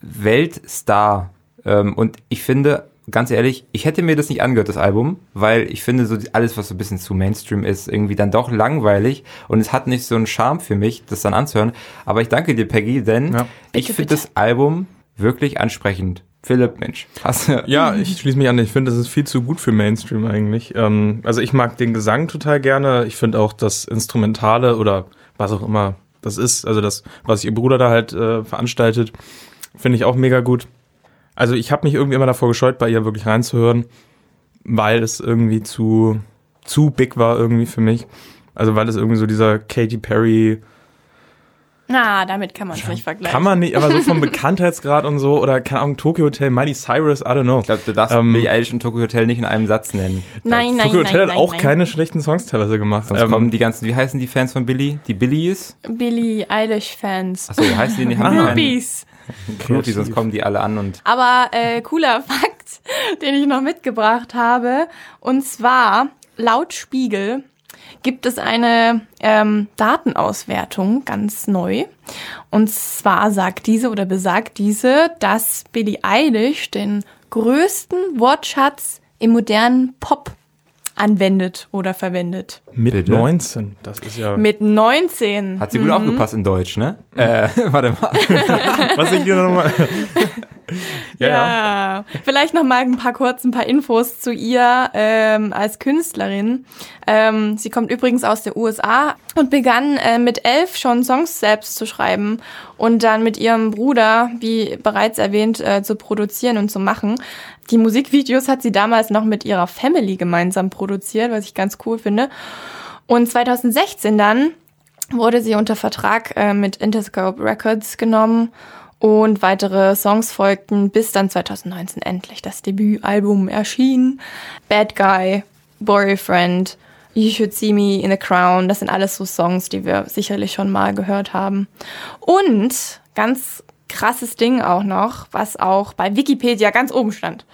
Weltstar. 0.01 1.31
Ähm, 1.65 1.93
und 1.93 2.17
ich 2.29 2.43
finde, 2.43 2.89
ganz 3.11 3.31
ehrlich, 3.31 3.65
ich 3.71 3.85
hätte 3.85 4.01
mir 4.01 4.15
das 4.15 4.29
nicht 4.29 4.41
angehört, 4.41 4.69
das 4.69 4.77
Album, 4.77 5.19
weil 5.33 5.71
ich 5.71 5.83
finde, 5.83 6.05
so 6.05 6.17
alles, 6.33 6.57
was 6.57 6.67
so 6.67 6.75
ein 6.75 6.77
bisschen 6.77 6.99
zu 6.99 7.13
Mainstream 7.13 7.63
ist, 7.63 7.87
irgendwie 7.87 8.15
dann 8.15 8.31
doch 8.31 8.51
langweilig 8.51 9.23
und 9.47 9.59
es 9.59 9.73
hat 9.73 9.87
nicht 9.87 10.05
so 10.05 10.15
einen 10.15 10.27
Charme 10.27 10.59
für 10.59 10.75
mich, 10.75 11.03
das 11.05 11.21
dann 11.21 11.33
anzuhören. 11.33 11.73
Aber 12.05 12.21
ich 12.21 12.29
danke 12.29 12.55
dir, 12.55 12.67
Peggy, 12.67 13.03
denn 13.03 13.33
ja. 13.33 13.47
ich 13.73 13.91
finde 13.91 14.15
das 14.15 14.31
Album 14.35 14.87
wirklich 15.17 15.59
ansprechend. 15.59 16.23
Philipp, 16.41 16.79
Mensch. 16.79 17.07
Hast 17.21 17.49
du 17.49 17.63
ja, 17.67 17.95
ich 17.95 18.17
schließe 18.17 18.37
mich 18.37 18.47
an. 18.47 18.57
Ich 18.59 18.71
finde, 18.71 18.91
das 18.91 18.99
ist 18.99 19.09
viel 19.09 19.25
zu 19.25 19.41
gut 19.41 19.59
für 19.59 19.73
Mainstream 19.73 20.25
eigentlich. 20.25 20.73
Ähm, 20.73 21.19
also 21.25 21.41
ich 21.41 21.51
mag 21.51 21.75
den 21.75 21.93
Gesang 21.93 22.29
total 22.29 22.61
gerne. 22.61 23.03
Ich 23.05 23.17
finde 23.17 23.39
auch 23.39 23.51
das 23.51 23.83
Instrumentale 23.83 24.77
oder 24.77 25.07
was 25.37 25.51
auch 25.51 25.61
immer 25.61 25.95
das 26.21 26.37
ist, 26.37 26.65
also 26.65 26.81
das, 26.81 27.03
was 27.23 27.43
ihr 27.43 27.53
Bruder 27.53 27.77
da 27.77 27.89
halt 27.89 28.13
äh, 28.13 28.43
veranstaltet, 28.43 29.13
finde 29.79 29.95
ich 29.95 30.03
auch 30.03 30.15
mega 30.15 30.41
gut. 30.41 30.67
Also 31.35 31.55
ich 31.55 31.71
habe 31.71 31.87
mich 31.87 31.93
irgendwie 31.93 32.15
immer 32.15 32.25
davor 32.25 32.49
gescheut, 32.49 32.77
bei 32.77 32.89
ihr 32.89 33.05
wirklich 33.05 33.25
reinzuhören, 33.25 33.85
weil 34.63 35.01
es 35.01 35.19
irgendwie 35.19 35.63
zu, 35.63 36.19
zu 36.65 36.91
big 36.91 37.17
war 37.17 37.37
irgendwie 37.37 37.65
für 37.65 37.81
mich. 37.81 38.05
Also 38.53 38.75
weil 38.75 38.89
es 38.89 38.97
irgendwie 38.97 39.15
so 39.15 39.25
dieser 39.25 39.57
Katy 39.57 39.97
Perry 39.97 40.61
na, 41.91 42.23
damit 42.23 42.53
kann 42.53 42.67
man 42.67 42.77
es 42.77 42.87
nicht 42.87 43.01
vergleichen. 43.01 43.33
Kann 43.33 43.41
man 43.41 43.57
nicht, 43.57 43.75
aber 43.75 43.89
so 43.89 43.99
vom 44.01 44.21
Bekanntheitsgrad 44.21 45.05
und 45.05 45.17
so, 45.17 45.41
oder 45.41 45.59
keine 45.59 45.81
Ahnung, 45.81 45.97
Tokyo 45.97 46.25
Hotel, 46.25 46.51
Miley 46.51 46.75
Cyrus, 46.75 47.21
I 47.21 47.29
don't 47.29 47.45
know. 47.45 47.61
Ich 47.61 47.65
glaube, 47.65 47.81
du 47.83 47.93
darfst 47.93 48.15
ähm, 48.15 48.31
Billie 48.31 48.47
Eilish 48.47 48.71
und 48.71 48.79
Tokyo 48.79 49.01
Hotel 49.01 49.25
nicht 49.25 49.39
in 49.39 49.45
einem 49.45 49.65
Satz 49.65 49.95
nennen. 49.95 50.23
Nein, 50.43 50.75
nein, 50.75 50.85
Tokyo 50.85 50.99
Hotel 50.99 51.25
nein, 51.25 51.29
hat 51.31 51.37
auch 51.37 51.53
nein. 51.53 51.61
keine 51.61 51.87
schlechten 51.87 52.21
Songs 52.21 52.45
teilweise 52.45 52.77
gemacht. 52.77 53.07
Sonst 53.07 53.23
ähm, 53.23 53.31
kommen 53.31 53.49
die 53.49 53.57
ganzen, 53.57 53.87
wie 53.87 53.95
heißen 53.95 54.19
die 54.19 54.27
Fans 54.27 54.53
von 54.53 54.67
Billie? 54.67 54.99
Die 55.07 55.15
Billies? 55.15 55.77
Billie 55.89 56.47
Eilish 56.47 56.95
Fans. 56.95 57.49
Achso, 57.49 57.63
heißen 57.63 57.97
die 57.97 58.05
nicht? 58.05 58.21
Groupies. 58.21 59.07
Groupies, 59.59 59.95
sonst 59.95 60.11
kommen 60.11 60.31
die 60.31 60.43
alle 60.43 60.59
an 60.59 60.77
und. 60.77 61.01
Aber 61.03 61.49
äh, 61.51 61.81
cooler 61.81 62.21
Fakt, 62.27 62.81
den 63.21 63.35
ich 63.35 63.47
noch 63.47 63.61
mitgebracht 63.61 64.33
habe, 64.33 64.87
und 65.19 65.43
zwar 65.43 66.09
laut 66.37 66.73
Spiegel 66.73 67.43
gibt 68.03 68.25
es 68.25 68.37
eine 68.37 69.01
ähm, 69.19 69.67
Datenauswertung 69.75 71.05
ganz 71.05 71.47
neu. 71.47 71.85
Und 72.49 72.69
zwar 72.69 73.31
sagt 73.31 73.67
diese 73.67 73.89
oder 73.89 74.05
besagt 74.05 74.57
diese, 74.57 75.11
dass 75.19 75.63
Billie 75.71 75.99
Eilish 76.01 76.71
den 76.71 77.03
größten 77.29 78.19
Wortschatz 78.19 79.01
im 79.19 79.31
modernen 79.31 79.93
Pop 79.99 80.31
anwendet 80.99 81.67
oder 81.71 81.93
verwendet. 81.93 82.61
Mit 82.73 82.93
Bitte? 82.93 83.11
19, 83.11 83.77
das 83.83 83.99
ist 83.99 84.17
ja. 84.17 84.37
Mit 84.37 84.61
19. 84.61 85.59
Hat 85.59 85.71
sie 85.71 85.79
gut 85.79 85.87
mhm. 85.87 85.93
aufgepasst 85.93 86.33
in 86.33 86.43
Deutsch, 86.43 86.77
ne? 86.77 86.97
Äh, 87.15 87.49
warte 87.67 87.91
mal. 87.91 88.11
Was 88.95 89.11
ich 89.11 89.23
hier 89.23 89.35
nochmal. 89.35 89.73
ja, 91.17 91.27
ja. 91.27 92.05
Vielleicht 92.23 92.53
noch 92.53 92.63
mal 92.63 92.81
ein 92.81 92.97
paar 92.97 93.13
kurz 93.13 93.43
ein 93.43 93.51
paar 93.51 93.65
Infos 93.65 94.19
zu 94.19 94.31
ihr 94.31 94.89
ähm, 94.93 95.53
als 95.53 95.79
Künstlerin. 95.79 96.65
Ähm, 97.07 97.57
sie 97.57 97.69
kommt 97.69 97.91
übrigens 97.91 98.23
aus 98.23 98.43
den 98.43 98.53
USA 98.55 99.15
und 99.35 99.49
begann 99.49 99.97
äh, 99.97 100.19
mit 100.19 100.45
elf 100.45 100.75
schon 100.75 101.03
Songs 101.03 101.39
selbst 101.39 101.75
zu 101.75 101.85
schreiben 101.85 102.39
und 102.77 103.03
dann 103.03 103.23
mit 103.23 103.37
ihrem 103.37 103.71
Bruder, 103.71 104.29
wie 104.39 104.77
bereits 104.77 105.17
erwähnt, 105.17 105.59
äh, 105.59 105.81
zu 105.81 105.95
produzieren 105.95 106.57
und 106.57 106.69
zu 106.69 106.79
machen. 106.79 107.15
Die 107.69 107.77
Musikvideos 107.77 108.47
hat 108.47 108.61
sie 108.61 108.71
damals 108.71 109.09
noch 109.09 109.23
mit 109.23 109.45
ihrer 109.45 109.67
Family 109.67 110.17
gemeinsam 110.17 110.69
produziert, 110.69 111.31
was 111.31 111.45
ich 111.45 111.53
ganz 111.53 111.77
cool 111.85 111.99
finde. 111.99 112.29
Und 113.07 113.29
2016 113.29 114.17
dann 114.17 114.51
wurde 115.11 115.41
sie 115.41 115.55
unter 115.55 115.75
Vertrag 115.75 116.33
äh, 116.35 116.53
mit 116.53 116.77
Interscope 116.77 117.43
Records 117.43 117.97
genommen 117.97 118.49
und 118.99 119.41
weitere 119.41 119.95
Songs 119.95 120.31
folgten, 120.31 120.89
bis 120.89 121.11
dann 121.11 121.29
2019 121.29 122.01
endlich 122.01 122.41
das 122.41 122.61
Debütalbum 122.61 123.47
erschien. 123.47 124.19
Bad 124.67 124.95
Guy, 124.95 125.43
Boyfriend, 125.79 126.77
You 127.13 127.31
Should 127.31 127.53
See 127.53 127.73
Me 127.73 128.01
in 128.01 128.11
the 128.11 128.17
Crown, 128.17 128.67
das 128.67 128.79
sind 128.79 128.89
alles 128.89 129.15
so 129.15 129.25
Songs, 129.25 129.69
die 129.69 129.85
wir 129.85 130.05
sicherlich 130.07 130.53
schon 130.53 130.69
mal 130.69 130.93
gehört 130.93 131.33
haben. 131.33 131.67
Und 132.19 133.01
ganz 133.15 133.63
krasses 133.89 134.35
Ding 134.35 134.61
auch 134.61 134.83
noch, 134.83 135.27
was 135.31 135.57
auch 135.57 135.93
bei 135.93 136.15
Wikipedia 136.15 136.71
ganz 136.71 136.91
oben 136.91 137.11
stand. 137.11 137.45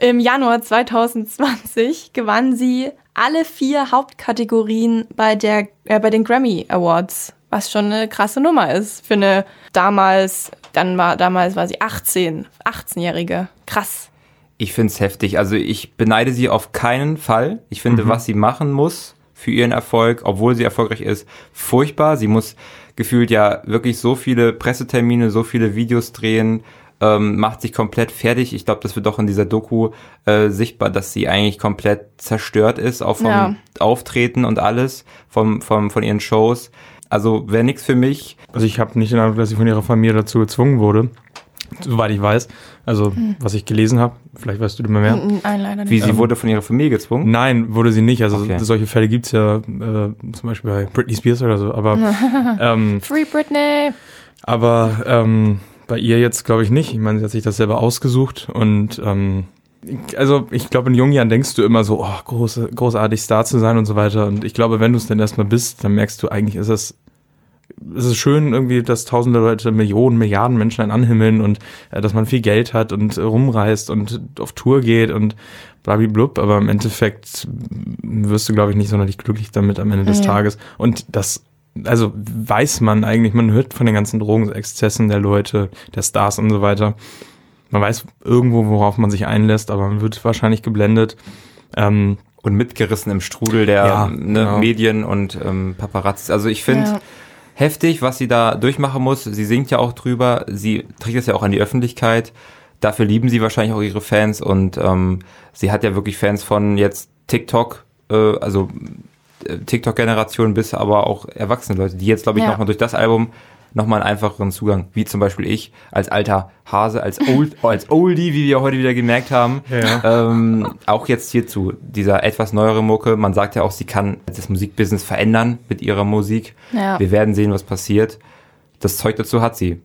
Im 0.00 0.20
Januar 0.20 0.62
2020 0.62 2.12
gewann 2.12 2.54
sie 2.54 2.90
alle 3.14 3.44
vier 3.44 3.90
Hauptkategorien 3.90 5.06
bei, 5.16 5.34
der, 5.34 5.68
äh, 5.84 5.98
bei 5.98 6.10
den 6.10 6.22
Grammy 6.22 6.66
Awards, 6.68 7.32
was 7.50 7.70
schon 7.70 7.86
eine 7.86 8.06
krasse 8.06 8.40
Nummer 8.40 8.72
ist 8.72 9.04
für 9.04 9.14
eine 9.14 9.44
damals 9.72 10.52
dann 10.72 10.96
war, 10.98 11.16
damals 11.16 11.56
war 11.56 11.66
sie 11.66 11.80
18, 11.80 12.46
18-Jährige. 12.64 13.48
Krass. 13.66 14.10
Ich 14.58 14.72
finde 14.72 14.92
es 14.92 15.00
heftig. 15.00 15.38
Also 15.38 15.56
ich 15.56 15.94
beneide 15.96 16.32
sie 16.32 16.48
auf 16.48 16.72
keinen 16.72 17.16
Fall. 17.16 17.62
Ich 17.70 17.82
finde, 17.82 18.04
mhm. 18.04 18.08
was 18.08 18.24
sie 18.24 18.34
machen 18.34 18.72
muss 18.72 19.14
für 19.34 19.50
ihren 19.50 19.72
Erfolg, 19.72 20.20
obwohl 20.24 20.54
sie 20.54 20.64
erfolgreich 20.64 21.00
ist, 21.00 21.26
furchtbar. 21.52 22.16
Sie 22.16 22.26
muss 22.26 22.56
gefühlt 23.00 23.30
ja 23.30 23.62
wirklich 23.64 23.98
so 23.98 24.14
viele 24.14 24.52
Pressetermine, 24.52 25.30
so 25.30 25.42
viele 25.42 25.74
Videos 25.74 26.12
drehen, 26.12 26.64
ähm, 27.00 27.38
macht 27.38 27.62
sich 27.62 27.72
komplett 27.72 28.12
fertig. 28.12 28.52
Ich 28.52 28.66
glaube, 28.66 28.82
das 28.82 28.94
wird 28.94 29.06
doch 29.06 29.18
in 29.18 29.26
dieser 29.26 29.46
Doku 29.46 29.88
äh, 30.26 30.50
sichtbar, 30.50 30.90
dass 30.90 31.14
sie 31.14 31.26
eigentlich 31.26 31.58
komplett 31.58 32.10
zerstört 32.18 32.78
ist, 32.78 33.00
auch 33.00 33.16
vom 33.16 33.26
ja. 33.28 33.54
Auftreten 33.78 34.44
und 34.44 34.58
alles, 34.58 35.06
vom, 35.30 35.62
vom, 35.62 35.90
von 35.90 36.02
ihren 36.02 36.20
Shows. 36.20 36.70
Also 37.08 37.50
wäre 37.50 37.64
nichts 37.64 37.84
für 37.84 37.96
mich. 37.96 38.36
Also 38.52 38.66
ich 38.66 38.78
habe 38.78 38.98
nicht 38.98 39.12
den 39.12 39.18
Eindruck, 39.18 39.38
dass 39.38 39.48
sie 39.48 39.56
von 39.56 39.66
ihrer 39.66 39.82
Familie 39.82 40.16
dazu 40.16 40.40
gezwungen 40.40 40.78
wurde. 40.78 41.08
Soweit 41.80 42.10
ich 42.10 42.20
weiß. 42.20 42.48
Also, 42.86 43.14
hm. 43.14 43.36
was 43.40 43.54
ich 43.54 43.64
gelesen 43.64 43.98
habe, 43.98 44.16
vielleicht 44.34 44.60
weißt 44.60 44.78
du 44.78 44.82
immer 44.82 45.00
mehr. 45.00 45.16
Nein, 45.16 45.60
leider 45.60 45.84
nicht. 45.84 45.90
Wie, 45.90 46.00
sie 46.00 46.10
ähm, 46.10 46.16
wurde 46.16 46.36
von 46.36 46.48
ihrer 46.48 46.62
Familie 46.62 46.90
gezwungen? 46.90 47.30
Nein, 47.30 47.74
wurde 47.74 47.92
sie 47.92 48.02
nicht. 48.02 48.22
Also, 48.22 48.38
okay. 48.38 48.58
solche 48.58 48.86
Fälle 48.86 49.08
gibt's 49.08 49.32
ja 49.32 49.56
äh, 49.56 49.60
zum 49.62 50.42
Beispiel 50.42 50.70
bei 50.70 50.84
Britney 50.92 51.14
Spears 51.14 51.42
oder 51.42 51.58
so. 51.58 51.72
Aber, 51.74 51.98
ähm, 52.60 53.00
Free 53.00 53.24
Britney! 53.24 53.90
Aber 54.42 55.02
ähm, 55.06 55.60
bei 55.86 55.98
ihr 55.98 56.18
jetzt 56.20 56.44
glaube 56.44 56.62
ich 56.62 56.70
nicht. 56.70 56.92
Ich 56.92 56.98
meine, 56.98 57.18
sie 57.18 57.24
hat 57.24 57.32
sich 57.32 57.42
das 57.42 57.56
selber 57.56 57.80
ausgesucht 57.80 58.48
und 58.52 59.00
ähm, 59.04 59.44
also 60.16 60.46
ich 60.50 60.70
glaube, 60.70 60.90
in 60.90 60.94
jungen 60.94 61.12
Jahren 61.12 61.28
denkst 61.28 61.54
du 61.54 61.62
immer 61.62 61.84
so, 61.84 62.02
oh, 62.02 62.20
große, 62.24 62.70
großartig 62.74 63.20
Star 63.20 63.44
zu 63.44 63.58
sein 63.58 63.78
und 63.78 63.86
so 63.86 63.96
weiter. 63.96 64.26
Und 64.26 64.44
ich 64.44 64.54
glaube, 64.54 64.78
wenn 64.80 64.92
du 64.92 64.98
es 64.98 65.06
dann 65.06 65.18
erstmal 65.18 65.46
bist, 65.46 65.82
dann 65.84 65.94
merkst 65.94 66.22
du, 66.22 66.28
eigentlich 66.28 66.56
ist 66.56 66.68
es 66.68 66.98
es 67.96 68.04
ist 68.04 68.16
schön 68.16 68.52
irgendwie, 68.52 68.82
dass 68.82 69.04
tausende 69.04 69.38
Leute, 69.38 69.72
Millionen, 69.72 70.18
Milliarden 70.18 70.56
Menschen 70.56 70.82
einen 70.82 70.90
anhimmeln 70.90 71.40
und 71.40 71.58
äh, 71.90 72.00
dass 72.00 72.14
man 72.14 72.26
viel 72.26 72.40
Geld 72.40 72.74
hat 72.74 72.92
und 72.92 73.16
äh, 73.16 73.22
rumreist 73.22 73.90
und 73.90 74.20
auf 74.38 74.52
Tour 74.52 74.80
geht 74.80 75.10
und 75.10 75.34
blub, 75.82 76.38
aber 76.38 76.58
im 76.58 76.68
Endeffekt 76.68 77.48
wirst 78.02 78.48
du, 78.48 78.52
glaube 78.52 78.70
ich, 78.70 78.76
nicht 78.76 78.90
sonderlich 78.90 79.18
glücklich 79.18 79.50
damit 79.50 79.78
am 79.80 79.90
Ende 79.90 80.04
des 80.04 80.18
ja. 80.18 80.26
Tages. 80.26 80.58
Und 80.76 81.06
das, 81.08 81.42
also 81.84 82.12
weiß 82.14 82.82
man 82.82 83.02
eigentlich, 83.02 83.32
man 83.32 83.50
hört 83.50 83.72
von 83.72 83.86
den 83.86 83.94
ganzen 83.94 84.20
Drogenexzessen 84.20 85.08
der 85.08 85.18
Leute, 85.18 85.70
der 85.94 86.02
Stars 86.02 86.38
und 86.38 86.50
so 86.50 86.60
weiter. 86.60 86.96
Man 87.70 87.80
weiß 87.80 88.04
irgendwo, 88.22 88.66
worauf 88.66 88.98
man 88.98 89.10
sich 89.10 89.26
einlässt, 89.26 89.70
aber 89.70 89.88
man 89.88 90.00
wird 90.00 90.22
wahrscheinlich 90.24 90.62
geblendet. 90.62 91.16
Ähm, 91.76 92.18
und 92.42 92.54
mitgerissen 92.54 93.12
im 93.12 93.20
Strudel 93.20 93.66
der 93.66 93.86
ja, 93.86 94.08
ne, 94.08 94.16
genau. 94.16 94.58
Medien 94.58 95.04
und 95.04 95.38
ähm, 95.44 95.74
Paparazzis. 95.76 96.30
Also 96.30 96.48
ich 96.48 96.64
finde 96.64 96.86
ja. 96.86 97.00
Heftig, 97.60 98.02
was 98.02 98.18
sie 98.18 98.26
da 98.26 98.54
durchmachen 98.54 99.02
muss. 99.02 99.24
Sie 99.24 99.44
singt 99.44 99.70
ja 99.70 99.78
auch 99.78 99.92
drüber, 99.92 100.46
sie 100.48 100.86
trägt 100.98 101.18
es 101.18 101.26
ja 101.26 101.34
auch 101.34 101.42
an 101.42 101.52
die 101.52 101.60
Öffentlichkeit. 101.60 102.32
Dafür 102.80 103.04
lieben 103.04 103.28
sie 103.28 103.42
wahrscheinlich 103.42 103.74
auch 103.74 103.82
ihre 103.82 104.00
Fans 104.00 104.40
und 104.40 104.78
ähm, 104.78 105.20
sie 105.52 105.70
hat 105.70 105.84
ja 105.84 105.94
wirklich 105.94 106.16
Fans 106.16 106.42
von 106.42 106.78
jetzt 106.78 107.10
TikTok, 107.26 107.84
äh, 108.10 108.38
also 108.38 108.70
äh, 109.44 109.58
TikTok-Generation 109.58 110.54
bis 110.54 110.72
aber 110.72 111.06
auch 111.06 111.26
erwachsene 111.26 111.78
Leute, 111.78 111.96
die 111.96 112.06
jetzt, 112.06 112.22
glaube 112.22 112.38
ich, 112.38 112.44
ja. 112.44 112.50
nochmal 112.50 112.66
durch 112.66 112.78
das 112.78 112.94
Album 112.94 113.28
nochmal 113.74 114.02
einen 114.02 114.10
einfacheren 114.10 114.52
Zugang, 114.52 114.88
wie 114.92 115.04
zum 115.04 115.20
Beispiel 115.20 115.46
ich 115.46 115.72
als 115.90 116.08
alter 116.08 116.50
Hase, 116.64 117.02
als 117.02 117.18
Old, 117.20 117.56
als 117.62 117.90
Oldie, 117.90 118.32
wie 118.32 118.46
wir 118.46 118.60
heute 118.60 118.78
wieder 118.78 118.94
gemerkt 118.94 119.30
haben. 119.30 119.62
Ja. 119.70 120.28
Ähm, 120.30 120.74
auch 120.86 121.08
jetzt 121.08 121.30
hierzu, 121.30 121.72
dieser 121.80 122.24
etwas 122.24 122.52
neuere 122.52 122.82
Mucke. 122.82 123.16
Man 123.16 123.34
sagt 123.34 123.56
ja 123.56 123.62
auch, 123.62 123.70
sie 123.72 123.84
kann 123.84 124.18
das 124.26 124.48
Musikbusiness 124.48 125.02
verändern 125.02 125.58
mit 125.68 125.82
ihrer 125.82 126.04
Musik. 126.04 126.54
Ja. 126.72 126.98
Wir 126.98 127.10
werden 127.10 127.34
sehen, 127.34 127.52
was 127.52 127.62
passiert. 127.62 128.18
Das 128.80 128.96
Zeug 128.96 129.16
dazu 129.16 129.42
hat 129.42 129.56
sie. 129.56 129.80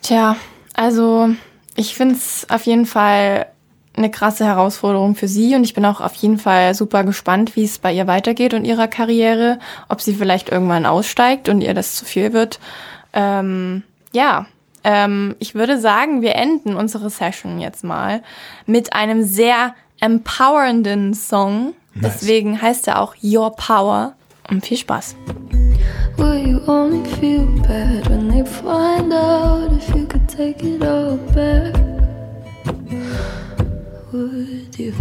Tja, 0.00 0.36
also 0.74 1.28
ich 1.76 1.94
finde 1.94 2.14
es 2.14 2.46
auf 2.50 2.64
jeden 2.64 2.86
Fall 2.86 3.46
eine 3.94 4.10
krasse 4.10 4.46
Herausforderung 4.46 5.14
für 5.14 5.28
sie 5.28 5.54
und 5.54 5.64
ich 5.64 5.74
bin 5.74 5.84
auch 5.84 6.00
auf 6.00 6.14
jeden 6.14 6.38
Fall 6.38 6.74
super 6.74 7.04
gespannt, 7.04 7.56
wie 7.56 7.64
es 7.64 7.78
bei 7.78 7.92
ihr 7.92 8.06
weitergeht 8.06 8.54
und 8.54 8.64
ihrer 8.64 8.88
Karriere, 8.88 9.58
ob 9.88 10.00
sie 10.00 10.14
vielleicht 10.14 10.50
irgendwann 10.50 10.86
aussteigt 10.86 11.50
und 11.50 11.60
ihr 11.60 11.74
das 11.74 11.94
zu 11.94 12.06
viel 12.06 12.32
wird 12.32 12.58
ähm, 13.12 13.82
ja, 14.12 14.46
ähm, 14.84 15.36
ich 15.38 15.54
würde 15.54 15.78
sagen, 15.78 16.22
wir 16.22 16.34
enden 16.34 16.74
unsere 16.74 17.10
Session 17.10 17.60
jetzt 17.60 17.84
mal 17.84 18.22
mit 18.66 18.92
einem 18.92 19.22
sehr 19.22 19.74
empowernden 20.00 21.14
Song. 21.14 21.74
Nice. 21.94 22.18
Deswegen 22.20 22.60
heißt 22.60 22.88
er 22.88 23.00
auch 23.00 23.14
Your 23.22 23.54
Power. 23.54 24.14
Und 24.50 24.66
viel 24.66 24.76
Spaß. 24.76 25.14
Will 26.16 26.46
you 26.46 26.60
only 26.66 27.08
feel 27.20 27.46
bad 27.62 28.08
when 28.10 28.28
they 28.28 28.44
find 28.44 29.12
out 29.12 29.70
if 29.72 29.88
you 29.94 30.04
could 30.06 30.28
take 30.28 30.62
it 30.62 30.82
all 30.82 31.16
back? 31.32 31.74
Would 34.12 34.78
you 34.78 34.92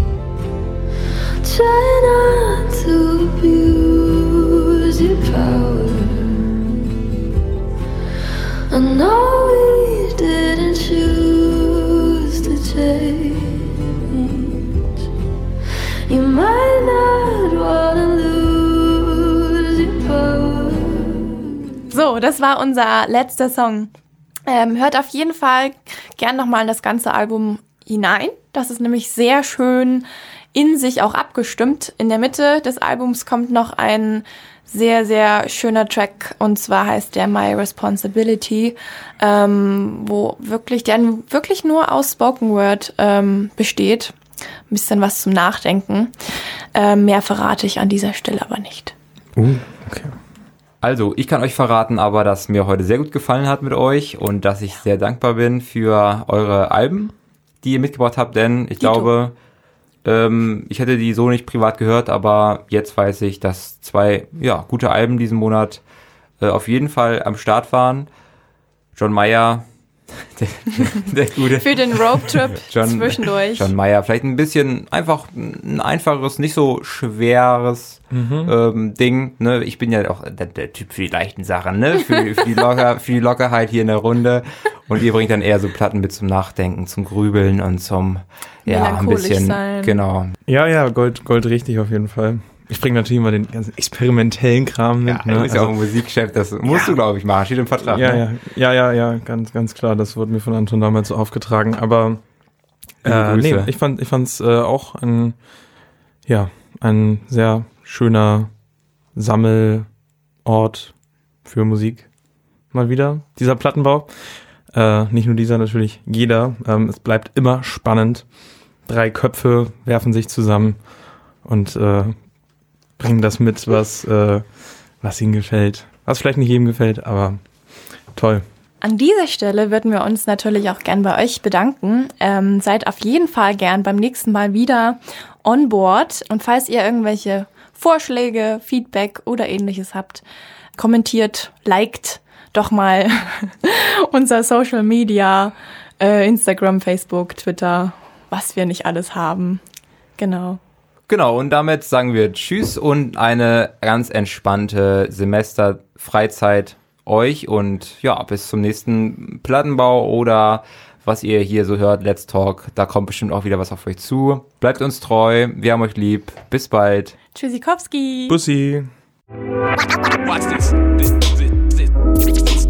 try 1.43 2.01
not 2.05 2.71
to 2.83 3.27
abuse 3.27 5.01
your 5.01 5.17
power? 5.33 5.80
So, 21.89 22.19
das 22.19 22.39
war 22.39 22.61
unser 22.61 23.07
letzter 23.09 23.49
Song. 23.49 23.89
Ähm, 24.47 24.77
hört 24.77 24.97
auf 24.97 25.09
jeden 25.09 25.33
Fall 25.33 25.71
gern 26.15 26.37
nochmal 26.37 26.65
das 26.65 26.81
ganze 26.81 27.13
Album 27.13 27.59
hinein. 27.85 28.29
Das 28.53 28.71
ist 28.71 28.79
nämlich 28.79 29.11
sehr 29.11 29.43
schön 29.43 30.05
in 30.53 30.77
sich 30.77 31.01
auch 31.01 31.13
abgestimmt. 31.13 31.93
In 31.97 32.07
der 32.07 32.19
Mitte 32.19 32.61
des 32.61 32.77
Albums 32.77 33.25
kommt 33.25 33.51
noch 33.51 33.73
ein 33.73 34.23
sehr, 34.73 35.05
sehr 35.05 35.49
schöner 35.49 35.87
Track 35.87 36.35
und 36.39 36.57
zwar 36.57 36.85
heißt 36.85 37.15
der 37.15 37.27
My 37.27 37.53
Responsibility, 37.53 38.75
ähm, 39.21 40.01
wo 40.05 40.37
wirklich, 40.39 40.83
der 40.83 40.99
wirklich 41.29 41.63
nur 41.63 41.91
aus 41.91 42.13
Spoken 42.13 42.51
Word 42.51 42.93
ähm, 42.97 43.51
besteht. 43.55 44.13
Ein 44.39 44.69
bisschen 44.69 45.01
was 45.01 45.21
zum 45.21 45.33
Nachdenken. 45.33 46.11
Ähm, 46.73 47.05
mehr 47.05 47.21
verrate 47.21 47.67
ich 47.67 47.79
an 47.79 47.89
dieser 47.89 48.13
Stelle 48.13 48.41
aber 48.41 48.59
nicht. 48.59 48.95
Uh, 49.35 49.55
okay. 49.87 50.03
Also, 50.79 51.13
ich 51.15 51.27
kann 51.27 51.43
euch 51.43 51.53
verraten, 51.53 51.99
aber 51.99 52.23
dass 52.23 52.49
mir 52.49 52.65
heute 52.65 52.83
sehr 52.83 52.97
gut 52.97 53.11
gefallen 53.11 53.47
hat 53.47 53.61
mit 53.61 53.73
euch 53.73 54.17
und 54.17 54.45
dass 54.45 54.63
ich 54.63 54.75
sehr 54.77 54.97
dankbar 54.97 55.35
bin 55.35 55.61
für 55.61 56.25
eure 56.27 56.71
Alben, 56.71 57.13
die 57.63 57.73
ihr 57.73 57.79
mitgebracht 57.79 58.17
habt, 58.17 58.35
denn 58.35 58.63
ich 58.63 58.79
Dito. 58.79 58.91
glaube, 58.91 59.31
ähm, 60.05 60.65
ich 60.69 60.79
hätte 60.79 60.97
die 60.97 61.13
so 61.13 61.29
nicht 61.29 61.45
privat 61.45 61.77
gehört, 61.77 62.09
aber 62.09 62.65
jetzt 62.69 62.95
weiß 62.95 63.21
ich, 63.23 63.39
dass 63.39 63.81
zwei 63.81 64.27
ja, 64.39 64.65
gute 64.67 64.89
Alben 64.89 65.17
diesen 65.17 65.37
Monat 65.37 65.81
äh, 66.41 66.47
auf 66.47 66.67
jeden 66.67 66.89
Fall 66.89 67.23
am 67.23 67.37
Start 67.37 67.71
waren. 67.71 68.07
John 68.95 69.13
Mayer, 69.13 69.65
der, 70.39 70.47
der 71.13 71.25
gute. 71.27 71.59
Für 71.59 71.75
den 71.75 71.93
Rope-Trip 71.93 72.51
zwischendurch. 72.69 73.59
John 73.59 73.75
Mayer. 73.75 74.03
Vielleicht 74.03 74.23
ein 74.23 74.35
bisschen 74.35 74.87
einfach 74.91 75.27
ein 75.35 75.81
einfacheres, 75.81 76.39
nicht 76.39 76.53
so 76.53 76.83
schweres 76.83 78.01
mhm. 78.09 78.47
ähm, 78.49 78.93
Ding. 78.93 79.33
Ne? 79.39 79.63
Ich 79.63 79.77
bin 79.77 79.91
ja 79.91 80.09
auch 80.09 80.23
der, 80.23 80.47
der, 80.47 80.73
Typ 80.73 80.93
für 80.93 81.01
die 81.01 81.07
leichten 81.07 81.43
Sachen, 81.43 81.79
ne? 81.79 81.99
Für, 81.99 82.35
für, 82.35 82.45
die 82.45 82.53
Locker, 82.53 82.99
für 82.99 83.11
die 83.13 83.19
Lockerheit 83.19 83.69
hier 83.69 83.81
in 83.81 83.87
der 83.87 83.97
Runde. 83.97 84.43
Und 84.87 85.01
ihr 85.01 85.13
bringt 85.13 85.31
dann 85.31 85.41
eher 85.41 85.59
so 85.59 85.69
Platten 85.69 86.01
mit 86.01 86.11
zum 86.11 86.27
Nachdenken, 86.27 86.87
zum 86.87 87.05
Grübeln 87.05 87.61
und 87.61 87.79
zum 87.79 88.19
ja, 88.65 88.97
ein 88.97 89.07
bisschen. 89.07 89.45
Sein. 89.45 89.83
Genau. 89.83 90.27
Ja, 90.45 90.67
ja, 90.67 90.89
Gold, 90.89 91.23
Gold 91.23 91.45
richtig 91.45 91.79
auf 91.79 91.89
jeden 91.89 92.07
Fall. 92.07 92.39
Ich 92.71 92.79
bringe 92.79 92.95
natürlich 92.95 93.17
immer 93.17 93.31
den 93.31 93.51
ganzen 93.51 93.77
experimentellen 93.77 94.63
Kram 94.63 95.03
mit. 95.03 95.13
Ja, 95.13 95.25
ne? 95.25 95.33
du 95.33 95.41
bist 95.41 95.53
ja 95.53 95.59
also, 95.59 95.73
auch 95.73 95.75
ein 95.75 95.79
Musikchef, 95.79 96.31
das 96.31 96.51
musst 96.53 96.87
ja. 96.87 96.91
du, 96.91 96.95
glaube 96.95 97.17
ich, 97.17 97.25
machen. 97.25 97.45
Steht 97.45 97.57
im 97.57 97.67
Vertrag. 97.67 97.99
Ja, 97.99 98.13
ne? 98.13 98.39
ja, 98.55 98.71
ja, 98.71 98.93
ja, 98.93 99.11
ja, 99.11 99.17
ganz, 99.17 99.51
ganz 99.51 99.73
klar. 99.73 99.97
Das 99.97 100.15
wurde 100.15 100.31
mir 100.31 100.39
von 100.39 100.53
Anton 100.53 100.79
damals 100.79 101.09
so 101.09 101.17
aufgetragen. 101.17 101.75
Aber 101.75 102.19
äh, 103.03 103.35
nee, 103.35 103.57
ich 103.67 103.75
fand, 103.75 104.01
ich 104.01 104.07
fand's 104.07 104.39
äh, 104.39 104.45
auch 104.45 104.95
ein, 104.95 105.33
ja, 106.25 106.49
ein 106.79 107.19
sehr 107.27 107.65
schöner 107.83 108.49
Sammelort 109.17 110.93
für 111.43 111.65
Musik. 111.65 112.09
Mal 112.71 112.87
wieder 112.87 113.19
dieser 113.37 113.57
Plattenbau. 113.57 114.07
Äh, 114.73 115.07
nicht 115.11 115.25
nur 115.25 115.35
dieser, 115.35 115.57
natürlich 115.57 115.99
jeder. 116.05 116.55
Ähm, 116.65 116.87
es 116.87 117.01
bleibt 117.01 117.31
immer 117.35 117.63
spannend. 117.63 118.25
Drei 118.87 119.09
Köpfe 119.09 119.73
werfen 119.83 120.13
sich 120.13 120.29
zusammen 120.29 120.77
und 121.43 121.75
äh, 121.75 122.05
bringen 123.01 123.21
das 123.21 123.39
mit, 123.39 123.67
was, 123.67 124.05
äh, 124.05 124.41
was 125.01 125.21
ihnen 125.21 125.33
gefällt. 125.33 125.85
Was 126.05 126.19
vielleicht 126.19 126.37
nicht 126.37 126.49
jedem 126.49 126.67
gefällt, 126.67 127.05
aber 127.05 127.39
toll. 128.15 128.41
An 128.79 128.97
dieser 128.97 129.27
Stelle 129.27 129.69
würden 129.71 129.91
wir 129.91 130.03
uns 130.03 130.27
natürlich 130.27 130.69
auch 130.69 130.79
gern 130.79 131.03
bei 131.03 131.23
euch 131.23 131.41
bedanken. 131.41 132.07
Ähm, 132.19 132.61
seid 132.61 132.87
auf 132.87 132.99
jeden 133.03 133.27
Fall 133.27 133.55
gern 133.55 133.83
beim 133.83 133.95
nächsten 133.95 134.31
Mal 134.31 134.53
wieder 134.53 134.99
on 135.43 135.69
board. 135.69 136.23
Und 136.29 136.43
falls 136.43 136.69
ihr 136.69 136.83
irgendwelche 136.83 137.47
Vorschläge, 137.73 138.59
Feedback 138.63 139.21
oder 139.25 139.47
ähnliches 139.49 139.93
habt, 139.93 140.23
kommentiert, 140.77 141.51
liked 141.63 142.21
doch 142.53 142.71
mal 142.71 143.07
unser 144.11 144.43
Social 144.43 144.83
Media, 144.83 145.53
äh, 145.99 146.27
Instagram, 146.27 146.81
Facebook, 146.81 147.35
Twitter, 147.37 147.93
was 148.29 148.55
wir 148.55 148.65
nicht 148.65 148.85
alles 148.85 149.15
haben. 149.15 149.59
Genau. 150.17 150.59
Genau, 151.11 151.37
und 151.37 151.49
damit 151.49 151.83
sagen 151.83 152.13
wir 152.13 152.31
Tschüss 152.31 152.77
und 152.77 153.17
eine 153.17 153.73
ganz 153.81 154.09
entspannte 154.09 155.07
Semesterfreizeit 155.11 156.77
euch 157.05 157.49
und 157.49 158.01
ja, 158.01 158.23
bis 158.23 158.47
zum 158.47 158.61
nächsten 158.61 159.41
Plattenbau 159.43 160.09
oder 160.09 160.63
was 161.03 161.23
ihr 161.23 161.41
hier 161.41 161.65
so 161.65 161.75
hört, 161.75 162.01
Let's 162.01 162.27
Talk. 162.27 162.67
Da 162.75 162.85
kommt 162.85 163.07
bestimmt 163.07 163.33
auch 163.33 163.43
wieder 163.43 163.59
was 163.59 163.73
auf 163.73 163.85
euch 163.87 163.97
zu. 163.97 164.45
Bleibt 164.61 164.81
uns 164.81 165.01
treu, 165.01 165.49
wir 165.53 165.73
haben 165.73 165.81
euch 165.81 165.97
lieb. 165.97 166.31
Bis 166.49 166.69
bald. 166.69 167.17
Tschüssikowski. 167.35 168.27
Bussi. 168.29 168.81
Watch 169.27 170.47
this. 170.47 170.73
this, 170.97 171.11
this, 171.75 172.41
this. 172.45 172.67